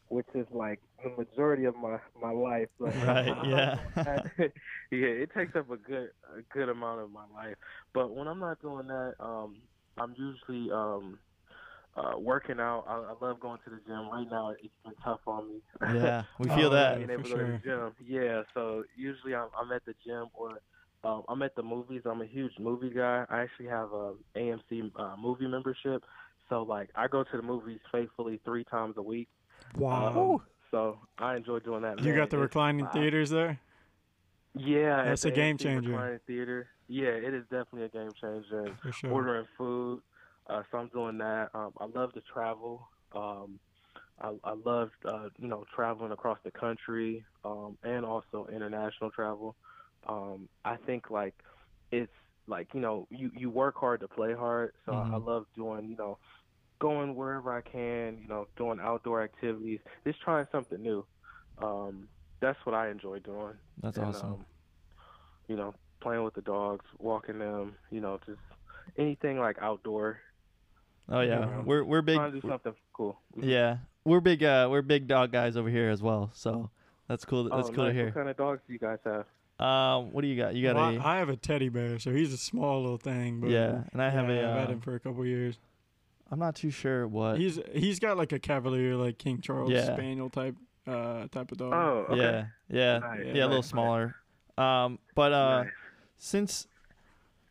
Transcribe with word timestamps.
which 0.08 0.26
is 0.34 0.46
like 0.50 0.80
the 1.02 1.10
majority 1.10 1.64
of 1.64 1.76
my 1.76 1.98
my 2.20 2.32
life. 2.32 2.68
But 2.80 2.94
Right, 3.04 3.26
yeah. 3.46 3.78
yeah, 4.90 5.08
it 5.22 5.30
takes 5.34 5.54
up 5.54 5.70
a 5.70 5.76
good 5.76 6.10
a 6.36 6.42
good 6.52 6.68
amount 6.68 7.00
of 7.00 7.10
my 7.10 7.24
life. 7.34 7.56
But 7.92 8.14
when 8.14 8.26
I'm 8.26 8.40
not 8.40 8.60
doing 8.62 8.86
that, 8.88 9.14
um, 9.20 9.56
I'm 9.98 10.14
usually 10.16 10.70
um, 10.72 11.18
uh, 11.96 12.18
working 12.18 12.58
out. 12.60 12.84
I, 12.88 12.94
I 12.96 13.14
love 13.24 13.40
going 13.40 13.58
to 13.64 13.70
the 13.70 13.80
gym. 13.86 14.08
Right 14.10 14.26
now, 14.30 14.50
it's 14.50 14.72
been 14.84 14.94
tough 15.02 15.20
on 15.26 15.48
me. 15.48 15.60
Yeah, 15.82 16.22
we 16.38 16.48
feel 16.56 16.66
Oh, 16.68 16.70
that. 16.70 16.96
being 16.96 17.08
for 17.08 17.12
able 17.14 17.22
to 17.24 17.30
go 17.30 17.36
to 17.38 17.44
the 17.52 17.60
sure. 17.64 17.92
gym. 17.98 18.06
Yeah, 18.06 18.42
so 18.52 18.84
usually 18.96 19.34
I'm, 19.34 19.48
I'm 19.60 19.70
at 19.72 19.84
the 19.84 19.94
gym 20.04 20.26
or 20.34 20.58
um, 21.04 21.22
I'm 21.28 21.42
at 21.42 21.54
the 21.54 21.62
movies. 21.62 22.02
I'm 22.06 22.20
a 22.22 22.26
huge 22.26 22.52
movie 22.58 22.90
guy. 22.90 23.24
I 23.28 23.42
actually 23.42 23.66
have 23.68 23.92
a 23.92 24.14
AMC 24.36 24.90
uh, 24.96 25.16
movie 25.18 25.46
membership. 25.46 26.02
So 26.48 26.62
like 26.62 26.90
I 26.94 27.06
go 27.08 27.22
to 27.24 27.36
the 27.36 27.42
movies 27.42 27.80
faithfully 27.92 28.40
three 28.44 28.64
times 28.64 28.94
a 28.96 29.02
week. 29.02 29.28
Wow. 29.76 30.34
Um, 30.40 30.46
so 30.70 30.98
I 31.18 31.36
enjoy 31.36 31.60
doing 31.60 31.82
that. 31.82 32.00
you 32.00 32.06
Man, 32.10 32.16
got 32.16 32.30
the 32.30 32.36
it's- 32.36 32.42
reclining 32.42 32.86
uh, 32.86 32.92
theaters 32.92 33.30
there. 33.30 33.60
Yeah, 34.56 35.04
That's 35.04 35.24
a 35.24 35.30
game 35.32 35.56
AMC 35.56 35.60
changer. 35.62 35.90
reclining 35.90 36.20
Theater. 36.28 36.68
Yeah, 36.86 37.08
it 37.08 37.34
is 37.34 37.42
definitely 37.50 37.84
a 37.84 37.88
game 37.88 38.10
changer. 38.20 38.72
For 38.82 38.92
sure. 38.92 39.10
ordering 39.10 39.46
food. 39.58 40.00
Uh, 40.48 40.62
so 40.70 40.78
I'm 40.78 40.88
doing 40.88 41.18
that. 41.18 41.48
Um, 41.54 41.72
I 41.78 41.86
love 41.86 42.12
to 42.14 42.20
travel. 42.32 42.88
Um, 43.14 43.58
I, 44.20 44.32
I 44.44 44.54
love 44.64 44.90
uh, 45.06 45.28
you 45.38 45.48
know 45.48 45.64
traveling 45.74 46.12
across 46.12 46.38
the 46.44 46.50
country 46.52 47.24
um, 47.44 47.76
and 47.82 48.04
also 48.04 48.46
international 48.52 49.10
travel. 49.10 49.56
Um, 50.08 50.48
I 50.64 50.76
think 50.86 51.10
like 51.10 51.34
it's 51.90 52.12
like 52.46 52.68
you 52.74 52.80
know 52.80 53.06
you 53.10 53.30
you 53.34 53.50
work 53.50 53.76
hard 53.76 54.00
to 54.00 54.08
play 54.08 54.34
hard. 54.34 54.72
So 54.86 54.92
I, 54.92 55.14
I 55.14 55.16
love 55.16 55.44
doing 55.56 55.88
you 55.88 55.96
know 55.96 56.18
going 56.80 57.14
wherever 57.14 57.52
I 57.56 57.62
can. 57.62 58.18
You 58.20 58.28
know 58.28 58.46
doing 58.56 58.78
outdoor 58.80 59.22
activities. 59.22 59.80
Just 60.06 60.20
trying 60.22 60.46
something 60.52 60.80
new. 60.82 61.04
Um, 61.62 62.08
that's 62.40 62.58
what 62.64 62.74
I 62.74 62.90
enjoy 62.90 63.20
doing. 63.20 63.54
That's 63.82 63.96
And, 63.96 64.06
awesome. 64.06 64.30
um, 64.32 64.46
you 65.48 65.56
know, 65.56 65.74
playing 66.02 66.24
with 66.24 66.34
the 66.34 66.42
dogs, 66.42 66.84
walking 66.98 67.38
them. 67.38 67.76
You 67.90 68.00
know, 68.00 68.18
just 68.26 68.40
anything 68.98 69.38
like 69.38 69.56
outdoor. 69.60 70.18
Oh 71.08 71.20
yeah, 71.20 71.40
yeah. 71.40 71.60
we're 71.60 71.84
we're 71.84 72.02
big. 72.02 72.16
Trying 72.16 72.32
to 72.32 72.40
do 72.40 72.48
something 72.48 72.74
cool. 72.92 73.18
Yeah, 73.40 73.78
we're 74.04 74.20
big. 74.20 74.42
Uh, 74.42 74.68
we're 74.70 74.82
big 74.82 75.06
dog 75.08 75.32
guys 75.32 75.56
over 75.56 75.68
here 75.68 75.90
as 75.90 76.02
well. 76.02 76.30
So 76.34 76.70
that's 77.08 77.24
cool. 77.24 77.44
That's 77.44 77.68
oh, 77.68 77.72
cool 77.72 77.84
nice. 77.84 77.90
to 77.90 77.94
hear. 77.94 78.04
What 78.06 78.14
kind 78.14 78.28
of 78.28 78.36
dogs 78.36 78.60
do 78.66 78.72
you 78.72 78.78
guys 78.78 78.98
have? 79.04 79.26
Um, 79.60 80.12
what 80.12 80.22
do 80.22 80.26
you 80.26 80.36
got? 80.36 80.54
You 80.54 80.62
got 80.66 80.74
Well, 80.76 80.96
a 80.96 80.98
I, 80.98 81.14
I 81.14 81.18
have 81.18 81.28
a 81.28 81.36
teddy 81.36 81.68
bear, 81.68 81.98
so 81.98 82.10
he's 82.10 82.32
a 82.32 82.36
small 82.36 82.82
little 82.82 82.98
thing. 82.98 83.40
But 83.40 83.50
yeah, 83.50 83.82
and 83.92 84.02
I 84.02 84.10
have 84.10 84.28
yeah, 84.28 84.36
a. 84.36 84.50
I've 84.50 84.58
had 84.60 84.68
Uh, 84.68 84.72
him 84.72 84.80
for 84.80 84.94
a 84.94 85.00
couple 85.00 85.24
years. 85.24 85.58
I'm 86.30 86.38
not 86.40 86.56
too 86.56 86.70
sure 86.70 87.06
what. 87.06 87.38
He's 87.38 87.60
he's 87.72 88.00
got 88.00 88.16
like 88.16 88.32
a 88.32 88.38
Cavalier, 88.38 88.96
like 88.96 89.18
King 89.18 89.40
Charles 89.40 89.70
Yeah. 89.70 89.94
Spaniel 89.94 90.28
type 90.30 90.56
uh 90.86 91.28
type 91.28 91.52
of 91.52 91.58
dog. 91.58 91.72
Oh, 91.72 92.06
okay. 92.12 92.20
Yeah, 92.20 92.46
yeah, 92.68 92.98
Nice, 92.98 93.20
yeah, 93.26 93.32
a 93.32 93.46
little 93.46 93.56
nice, 93.58 93.66
smaller. 93.66 94.16
Um, 94.58 94.98
but 95.14 95.32
uh, 95.32 95.62
Nice. 95.64 95.72
since 96.16 96.66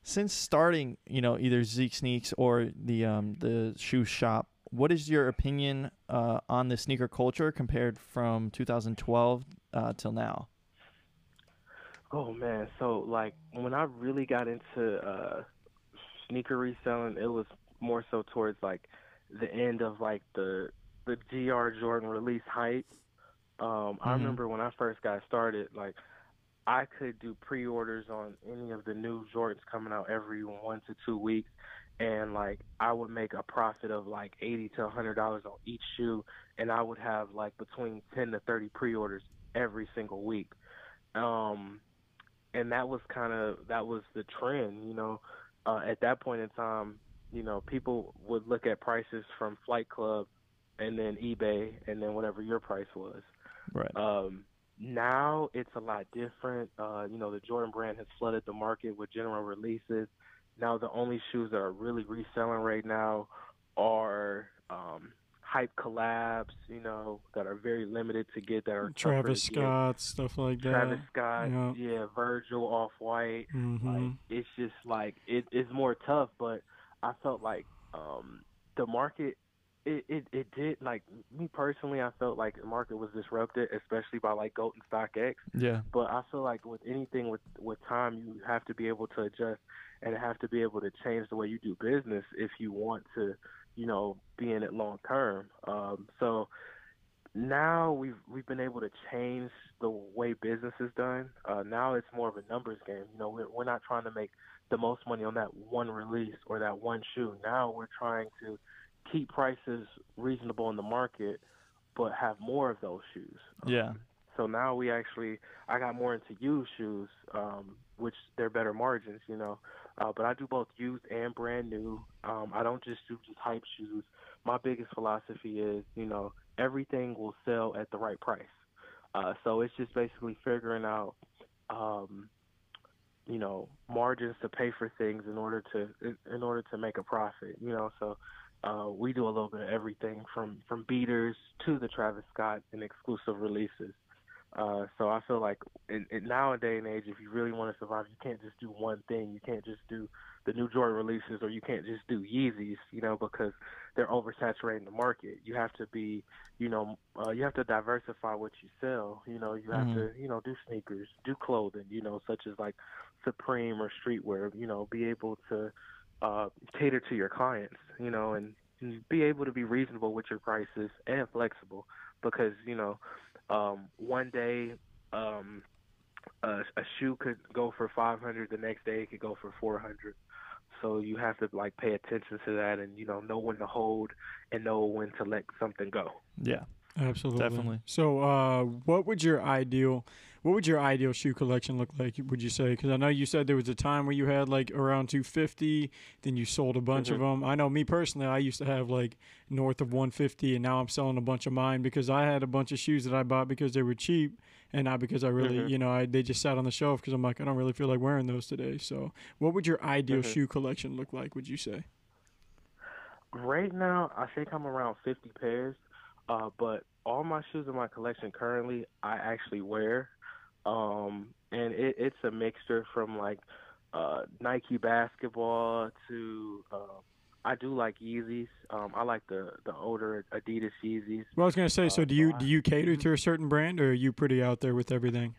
since 0.04 0.34
starting, 0.34 0.98
you 1.08 1.22
know, 1.22 1.38
either 1.40 1.64
Zeke 1.64 1.94
Sneaks 1.96 2.34
or 2.38 2.70
the 2.76 3.06
um 3.06 3.36
the 3.40 3.74
shoe 3.78 4.06
shop, 4.06 4.48
what 4.70 4.92
is 4.92 5.10
your 5.10 5.28
opinion 5.28 5.92
uh, 6.10 6.40
on 6.50 6.68
the 6.68 6.78
sneaker 6.78 7.08
culture 7.08 7.52
compared 7.52 7.98
from 7.98 8.50
2012 8.52 9.44
uh, 9.74 9.94
till 9.96 10.12
now? 10.12 10.48
Oh 12.12 12.32
man, 12.34 12.68
so 12.78 13.00
like 13.08 13.34
when 13.54 13.74
I 13.74 13.84
really 13.84 14.26
got 14.26 14.48
into 14.48 14.98
uh, 14.98 15.44
sneaker 16.28 16.58
reselling, 16.58 17.18
it 17.20 17.28
was 17.28 17.46
more 17.80 18.06
so 18.12 18.24
towards 18.34 18.58
like 18.62 18.82
the 19.40 19.52
end 19.52 19.82
of 19.82 20.02
like 20.02 20.22
the 20.36 20.70
the 21.06 21.18
GR 21.30 21.80
Jordan 21.80 22.10
release 22.10 22.44
hype. 22.48 22.86
Um, 23.60 23.68
mm-hmm. 23.68 24.10
I 24.10 24.14
remember 24.14 24.48
when 24.48 24.62
I 24.62 24.70
first 24.78 25.02
got 25.02 25.22
started, 25.28 25.70
like 25.76 25.96
I 26.66 26.86
could 26.98 27.20
do 27.20 27.36
pre-orders 27.42 28.06
on 28.10 28.34
any 28.50 28.72
of 28.72 28.86
the 28.86 28.94
new 28.94 29.26
Jordans 29.34 29.58
coming 29.70 29.94
out 29.94 30.10
every 30.10 30.44
one 30.44 30.82
to 30.88 30.96
two 31.06 31.18
weeks, 31.18 31.50
and 32.00 32.34
like 32.34 32.60
I 32.80 32.94
would 32.94 33.10
make 33.10 33.34
a 33.34 33.44
profit 33.44 33.92
of 33.92 34.08
like 34.08 34.34
eighty 34.42 34.70
to 34.76 34.86
a 34.86 34.90
hundred 34.90 35.16
dollars 35.16 35.44
on 35.46 35.54
each 35.66 35.82
shoe, 35.98 36.24
and 36.58 36.72
I 36.72 36.82
would 36.82 37.00
have 37.00 37.30
like 37.34 37.58
between 37.58 38.02
ten 38.16 38.32
to 38.32 38.40
thirty 38.42 38.70
pre-orders 38.70 39.24
every 39.56 39.88
single 39.96 40.24
week. 40.24 40.48
Um, 41.16 41.80
and 42.54 42.72
that 42.72 42.88
was 42.88 43.02
kind 43.14 43.34
of 43.34 43.58
that 43.68 43.86
was 43.86 44.04
the 44.16 44.24
trend, 44.40 44.88
you 44.88 44.94
know. 44.94 45.20
Uh, 45.66 45.80
at 45.88 46.00
that 46.02 46.20
point 46.20 46.42
in 46.42 46.50
time, 46.50 46.96
you 47.32 47.42
know, 47.42 47.64
people 47.68 48.14
would 48.26 48.48
look 48.48 48.66
at 48.66 48.80
prices 48.82 49.24
from 49.40 49.58
Flight 49.66 49.88
Club 49.90 50.28
and 50.80 50.98
then 50.98 51.18
eBay 51.24 51.72
and 51.88 52.02
then 52.02 52.14
whatever 52.14 52.42
your 52.42 52.60
price 52.60 52.88
was. 52.96 53.22
Right. 53.74 53.92
Um, 53.96 54.46
now 54.80 55.50
it's 55.54 55.70
a 55.76 55.80
lot 55.80 56.06
different. 56.14 56.70
Uh, 56.78 57.06
you 57.10 57.18
know, 57.18 57.32
the 57.32 57.40
Jordan 57.40 57.72
brand 57.72 57.98
has 57.98 58.08
flooded 58.18 58.44
the 58.46 58.54
market 58.54 58.98
with 58.98 59.12
general 59.14 59.42
releases. 59.44 60.08
Now 60.60 60.78
the 60.78 60.90
only 60.92 61.22
shoes 61.32 61.52
that 61.52 61.58
are 61.58 61.72
really 61.72 62.04
reselling 62.04 62.60
right 62.60 62.86
now 62.86 63.28
are 63.78 64.50
um, 64.70 65.14
hype 65.42 65.72
collabs, 65.76 66.54
you 66.68 66.80
know, 66.80 67.20
that 67.36 67.46
are 67.46 67.56
very 67.56 67.86
limited 67.86 68.26
to 68.34 68.42
get 68.42 68.66
that 68.66 68.72
are 68.72 68.92
Travis 68.96 69.44
Scott 69.44 70.02
stuff 70.02 70.38
like 70.38 70.62
that. 70.62 70.70
Travis 70.70 71.00
Scott, 71.12 71.50
yeah, 71.50 71.74
yeah 71.76 72.06
Virgil 72.16 72.64
Off 72.64 72.92
White. 73.00 73.48
Mm-hmm. 73.56 73.88
Like 73.88 74.14
it's 74.30 74.48
just 74.58 74.74
like 74.86 75.16
it, 75.28 75.46
it's 75.52 75.72
more 75.72 75.96
tough, 76.06 76.30
but 76.40 76.62
I 77.02 77.14
felt 77.22 77.42
like 77.42 77.66
um, 77.94 78.42
the 78.78 78.88
market 78.88 79.38
it, 79.86 80.06
it 80.08 80.28
it 80.32 80.48
did 80.56 80.78
like 80.82 81.04
me 81.38 81.50
personally 81.52 82.02
I 82.02 82.10
felt 82.20 82.38
like 82.38 82.56
the 82.60 82.66
market 82.66 82.98
was 82.98 83.10
disrupted, 83.16 83.70
especially 83.72 84.20
by 84.20 84.32
like 84.32 84.54
Goat 84.54 84.76
and 84.76 85.08
X. 85.18 85.40
Yeah. 85.54 85.82
But 85.92 86.10
I 86.10 86.22
feel 86.32 86.42
like 86.42 86.66
with 86.66 86.82
anything 86.88 87.30
with 87.30 87.42
with 87.60 87.80
time 87.88 88.24
you 88.26 88.42
have 88.48 88.64
to 88.66 88.74
be 88.74 88.88
able 88.88 89.08
to 89.08 89.24
adjust 89.24 89.60
and 90.02 90.16
have 90.18 90.40
to 90.40 90.48
be 90.48 90.62
able 90.62 90.82
to 90.82 90.92
change 91.04 91.28
the 91.30 91.36
way 91.36 91.48
you 91.48 91.60
do 91.60 91.78
business 91.80 92.24
if 92.38 92.52
you 92.60 92.72
want 92.72 93.04
to, 93.16 93.34
you 93.76 93.86
know, 93.86 94.18
be 94.38 94.52
in 94.52 94.64
it 94.64 94.74
long 94.74 95.00
term. 95.08 95.48
Um, 95.68 96.08
so 96.20 96.48
now 97.36 97.92
we've 97.92 98.16
we've 98.32 98.46
been 98.46 98.60
able 98.60 98.82
to 98.82 98.90
change 99.12 99.52
the 99.82 99.90
way 99.90 100.34
business 100.34 100.74
is 100.80 100.92
done. 100.96 101.30
Uh, 101.46 101.64
now 101.64 101.96
it's 101.96 102.08
more 102.16 102.30
of 102.30 102.38
a 102.38 102.44
numbers 102.50 102.80
game. 102.86 103.04
You 103.14 103.20
know, 103.20 103.30
we're 103.30 103.50
we're 103.50 103.64
not 103.64 103.82
trying 103.86 104.04
to 104.04 104.12
make 104.12 104.32
the 104.70 104.78
most 104.78 105.02
money 105.08 105.24
on 105.24 105.34
that 105.36 105.54
one 105.54 105.90
release 105.90 106.36
or 106.48 106.60
that 106.60 106.80
one 106.80 107.02
shoe. 107.14 107.36
Now 107.44 107.74
we're 107.76 107.90
trying 108.00 108.28
to 108.46 108.58
keep 109.12 109.30
prices 109.30 109.88
reasonable 110.18 110.70
in 110.70 110.76
the 110.76 110.82
market, 110.84 111.40
but 111.96 112.12
have 112.20 112.38
more 112.40 112.70
of 112.70 112.78
those 112.82 113.02
shoes. 113.14 113.40
Yeah. 113.66 113.90
Um, 113.90 114.00
so 114.36 114.48
now 114.48 114.74
we 114.74 114.90
actually, 114.90 115.38
I 115.68 115.78
got 115.78 115.94
more 115.94 116.16
into 116.16 116.36
used 116.40 116.70
shoes, 116.78 117.10
um, 117.34 117.76
which 117.98 118.16
they're 118.36 118.50
better 118.50 118.74
margins, 118.74 119.22
you 119.28 119.38
know. 119.38 119.60
Uh, 120.00 120.12
but 120.16 120.26
I 120.26 120.34
do 120.34 120.48
both 120.48 120.68
used 120.78 121.06
and 121.12 121.36
brand 121.36 121.70
new. 121.70 122.02
Um, 122.24 122.52
I 122.54 122.64
don't 122.64 122.84
just 122.84 123.02
do 123.08 123.18
just 123.28 123.38
hype 123.38 123.62
shoes. 123.78 124.04
My 124.44 124.58
biggest 124.64 124.92
philosophy 124.94 125.60
is, 125.60 125.84
you 125.96 126.06
know, 126.06 126.34
everything 126.58 127.16
will 127.16 127.36
sell 127.46 127.76
at 127.80 127.92
the 127.92 127.98
right 127.98 128.20
price. 128.20 128.42
Uh, 129.14 129.34
so 129.44 129.62
it's 129.62 129.74
just 129.78 129.94
basically 129.94 130.36
figuring 130.44 130.84
out, 130.84 131.14
um, 131.70 132.28
you 133.28 133.38
know, 133.38 133.70
margins 133.88 134.36
to 134.42 134.50
pay 134.50 134.72
for 134.78 134.92
things 134.98 135.24
in 135.30 135.38
order 135.38 135.64
to 135.72 135.88
in 136.34 136.44
order 136.44 136.64
to 136.72 136.78
make 136.78 136.98
a 136.98 137.04
profit. 137.04 137.56
You 137.62 137.70
know, 137.70 137.92
so 138.00 138.18
uh, 138.64 138.90
we 138.90 139.14
do 139.14 139.26
a 139.26 139.30
little 139.30 139.50
bit 139.50 139.62
of 139.62 139.70
everything 139.70 140.24
from 140.34 140.58
from 140.68 140.86
beaters 140.88 141.36
to 141.66 141.80
the 141.80 141.88
Travis 141.88 142.24
Scott 142.34 142.62
and 142.72 142.82
exclusive 142.82 143.40
releases. 143.40 143.94
Uh, 144.56 144.86
so 144.98 145.10
I 145.10 145.20
feel 145.28 145.40
like 145.40 145.58
in, 145.90 146.06
in 146.12 146.28
nowadays 146.28 146.84
and 146.86 146.88
age, 146.88 147.06
if 147.08 147.20
you 147.20 147.32
really 147.32 147.52
want 147.52 147.74
to 147.74 147.80
survive, 147.80 148.06
you 148.08 148.16
can't 148.22 148.40
just 148.42 148.54
do 148.60 148.68
one 148.68 149.02
thing. 149.08 149.32
You 149.34 149.40
can't 149.44 149.66
just 149.66 149.82
do 149.90 150.08
the 150.46 150.54
new 150.54 150.70
Jordan 150.70 150.96
releases, 150.96 151.42
or 151.42 151.50
you 151.50 151.62
can't 151.62 151.84
just 151.86 152.02
do 152.08 152.22
Yeezys, 152.22 152.78
you 152.92 153.02
know, 153.02 153.18
because 153.20 153.54
they're 153.96 154.08
oversaturating 154.08 154.86
the 154.86 154.92
market. 154.92 155.40
You 155.44 155.56
have 155.56 155.74
to 155.74 155.88
be, 155.88 156.24
you 156.60 156.70
know, 156.70 157.00
uh, 157.18 157.32
you 157.32 157.44
have 157.44 157.56
to 157.56 157.64
diversify 157.64 158.36
what 158.36 158.52
you 158.62 158.70
sell. 158.80 159.24
You 159.26 159.40
know, 159.40 159.56
you 159.56 159.72
have 159.72 159.88
mm-hmm. 159.88 159.96
to, 159.96 160.12
you 160.20 160.28
know, 160.28 160.42
do 160.46 160.56
sneakers, 160.68 161.08
do 161.26 161.36
clothing, 161.36 161.86
you 161.90 162.02
know, 162.02 162.22
such 162.28 162.42
as 162.46 162.54
like 162.60 162.76
Supreme 163.24 163.82
or 163.82 163.92
streetwear. 164.06 164.52
You 164.56 164.68
know, 164.68 164.88
be 164.92 165.06
able 165.06 165.40
to 165.50 165.72
uh, 166.24 166.48
cater 166.80 167.02
to 167.10 167.16
your 167.16 167.30
clients, 167.30 167.76
you 168.00 168.10
know, 168.10 168.34
and, 168.34 168.54
and 168.82 169.08
be 169.10 169.22
able 169.22 169.46
to 169.46 169.52
be 169.52 169.64
reasonable 169.64 170.14
with 170.14 170.26
your 170.30 170.40
prices 170.40 170.90
and 171.06 171.28
flexible 171.32 171.86
because, 172.24 172.54
you 172.66 172.76
know, 172.76 172.98
um, 173.50 173.90
one 173.98 174.32
day 174.34 174.74
um, 175.12 175.62
a, 176.42 176.48
a 176.48 176.84
shoe 177.00 177.18
could 177.20 177.38
go 177.54 177.74
for 177.78 177.92
500, 177.96 178.50
the 178.50 178.58
next 178.58 178.86
day 178.86 179.04
it 179.04 179.12
could 179.12 179.20
go 179.20 179.38
for 179.42 179.54
400. 179.60 180.16
So 180.82 181.00
you 181.00 181.18
have 181.18 181.38
to 181.38 181.50
like 181.54 181.76
pay 181.78 181.94
attention 181.94 182.40
to 182.46 182.56
that 182.56 182.80
and 182.80 182.98
you 182.98 183.06
know 183.06 183.22
know 183.22 183.38
when 183.38 183.58
to 183.58 183.66
hold 183.66 184.12
and 184.52 184.64
know 184.64 184.84
when 184.86 185.12
to 185.18 185.24
let 185.24 185.44
something 185.60 185.90
go. 185.90 186.10
Yeah. 186.42 186.64
Absolutely. 187.00 187.40
Definitely. 187.40 187.80
So, 187.86 188.20
uh, 188.20 188.64
what 188.64 189.08
would 189.08 189.24
your 189.24 189.42
ideal 189.42 190.06
what 190.44 190.54
would 190.54 190.68
your 190.68 190.80
ideal 190.80 191.14
shoe 191.14 191.34
collection 191.34 191.78
look 191.78 191.90
like? 191.98 192.16
Would 192.28 192.44
you 192.44 192.50
say? 192.50 192.72
Because 192.72 192.92
I 192.92 192.98
know 192.98 193.08
you 193.08 193.26
said 193.26 193.48
there 193.48 193.56
was 193.56 193.70
a 193.70 193.76
time 193.76 194.06
where 194.06 194.14
you 194.14 194.26
had 194.26 194.50
like 194.50 194.72
around 194.72 195.08
250, 195.08 195.90
then 196.22 196.36
you 196.36 196.44
sold 196.44 196.76
a 196.76 196.82
bunch 196.82 197.08
mm-hmm. 197.08 197.16
of 197.16 197.20
them. 197.22 197.44
I 197.46 197.56
know 197.56 197.70
me 197.70 197.86
personally, 197.86 198.28
I 198.28 198.40
used 198.40 198.58
to 198.58 198.66
have 198.66 198.90
like 198.90 199.18
north 199.50 199.80
of 199.80 199.94
150, 199.94 200.56
and 200.56 200.64
now 200.64 200.82
I'm 200.82 200.90
selling 200.90 201.18
a 201.18 201.22
bunch 201.22 201.48
of 201.48 201.54
mine 201.54 201.82
because 201.82 202.10
I 202.10 202.24
had 202.24 202.44
a 202.44 202.48
bunch 202.48 202.74
of 202.74 202.80
shoes 202.80 203.06
that 203.06 203.14
I 203.14 203.24
bought 203.24 203.48
because 203.48 203.72
they 203.72 203.84
were 203.84 203.94
cheap, 203.94 204.38
and 204.74 204.84
not 204.84 205.00
because 205.00 205.24
I 205.24 205.30
really, 205.30 205.60
mm-hmm. 205.60 205.70
you 205.70 205.78
know, 205.78 205.90
I, 205.90 206.06
they 206.06 206.22
just 206.22 206.42
sat 206.42 206.58
on 206.58 206.66
the 206.66 206.72
shelf 206.72 207.00
because 207.00 207.14
I'm 207.14 207.22
like 207.22 207.40
I 207.40 207.46
don't 207.46 207.56
really 207.56 207.74
feel 207.74 207.88
like 207.88 208.02
wearing 208.02 208.28
those 208.28 208.46
today. 208.46 208.78
So, 208.78 209.14
what 209.40 209.54
would 209.54 209.66
your 209.66 209.82
ideal 209.82 210.18
mm-hmm. 210.18 210.30
shoe 210.30 210.48
collection 210.48 210.98
look 210.98 211.14
like? 211.14 211.36
Would 211.36 211.48
you 211.48 211.58
say? 211.58 211.86
Right 213.32 213.74
now, 213.74 214.12
I 214.18 214.28
think 214.36 214.50
I'm 214.52 214.68
around 214.68 214.98
50 215.06 215.30
pairs, 215.40 215.76
uh, 216.28 216.50
but 216.60 216.84
all 217.06 217.24
my 217.24 217.42
shoes 217.52 217.66
in 217.68 217.76
my 217.76 217.88
collection 217.88 218.30
currently 218.32 218.86
I 219.02 219.16
actually 219.16 219.62
wear. 219.62 220.10
Um, 220.66 221.28
and 221.52 221.74
it, 221.74 221.96
it's 221.98 222.16
a 222.24 222.32
mixture 222.32 222.86
from 222.94 223.18
like 223.18 223.40
uh, 223.94 224.24
Nike 224.40 224.78
basketball 224.78 225.90
to 226.08 226.64
uh, 226.72 226.78
I 227.46 227.56
do 227.56 227.76
like 227.76 227.96
Yeezys. 228.00 228.48
Um, 228.70 228.94
I 228.96 229.04
like 229.04 229.22
the 229.28 229.52
the 229.66 229.76
older 229.76 230.26
Adidas 230.32 230.72
Yeezys. 230.84 231.26
Well, 231.36 231.44
I 231.44 231.48
was 231.48 231.56
gonna 231.56 231.70
say, 231.70 231.90
so 231.90 232.04
uh, 232.04 232.06
do 232.06 232.16
you 232.16 232.34
do 232.40 232.46
you 232.46 232.62
cater 232.62 232.96
to 232.96 233.14
a 233.14 233.18
certain 233.18 233.50
brand, 233.50 233.82
or 233.82 233.90
are 233.90 233.94
you 233.94 234.14
pretty 234.14 234.42
out 234.42 234.62
there 234.62 234.74
with 234.74 234.92
everything? 234.92 235.36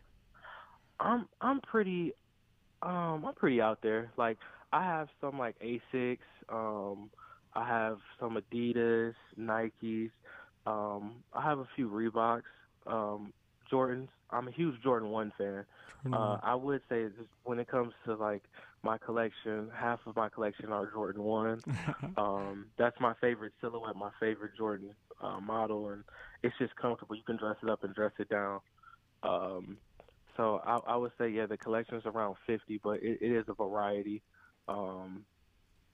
I'm 1.00 1.28
I'm 1.40 1.60
pretty 1.60 2.12
um 2.82 3.24
I'm 3.26 3.34
pretty 3.34 3.60
out 3.60 3.80
there. 3.82 4.12
Like 4.16 4.38
I 4.72 4.84
have 4.84 5.08
some 5.20 5.38
like 5.38 5.56
Asics, 5.60 6.18
um, 6.48 7.10
I 7.54 7.66
have 7.66 7.98
some 8.20 8.36
Adidas, 8.36 9.14
Nikes, 9.38 10.10
um, 10.66 11.22
I 11.32 11.42
have 11.42 11.58
a 11.58 11.68
few 11.74 11.88
Reeboks, 11.88 12.42
um, 12.86 13.32
Jordans. 13.70 14.08
I'm 14.30 14.48
a 14.48 14.50
huge 14.50 14.80
Jordan 14.82 15.10
One 15.10 15.32
fan. 15.38 15.64
Uh, 16.12 16.38
I 16.42 16.54
would 16.54 16.82
say 16.88 17.06
when 17.44 17.58
it 17.58 17.68
comes 17.68 17.94
to 18.04 18.14
like 18.14 18.42
my 18.82 18.98
collection, 18.98 19.70
half 19.74 20.00
of 20.06 20.16
my 20.16 20.28
collection 20.28 20.70
are 20.70 20.90
Jordan 20.90 21.22
One. 21.22 21.62
um, 22.16 22.66
that's 22.76 22.98
my 23.00 23.14
favorite 23.20 23.52
silhouette, 23.60 23.96
my 23.96 24.10
favorite 24.20 24.52
Jordan 24.56 24.90
uh, 25.22 25.40
model, 25.40 25.88
and 25.88 26.04
it's 26.42 26.56
just 26.58 26.76
comfortable. 26.76 27.16
You 27.16 27.22
can 27.22 27.36
dress 27.36 27.56
it 27.62 27.70
up 27.70 27.84
and 27.84 27.94
dress 27.94 28.12
it 28.18 28.28
down. 28.28 28.60
Um, 29.22 29.78
so 30.36 30.60
I, 30.64 30.78
I 30.86 30.96
would 30.96 31.12
say, 31.18 31.28
yeah, 31.28 31.46
the 31.46 31.56
collection 31.56 31.96
is 31.96 32.04
around 32.04 32.36
50, 32.46 32.80
but 32.82 33.02
it, 33.02 33.18
it 33.22 33.32
is 33.32 33.44
a 33.48 33.54
variety. 33.54 34.22
Um, 34.68 35.24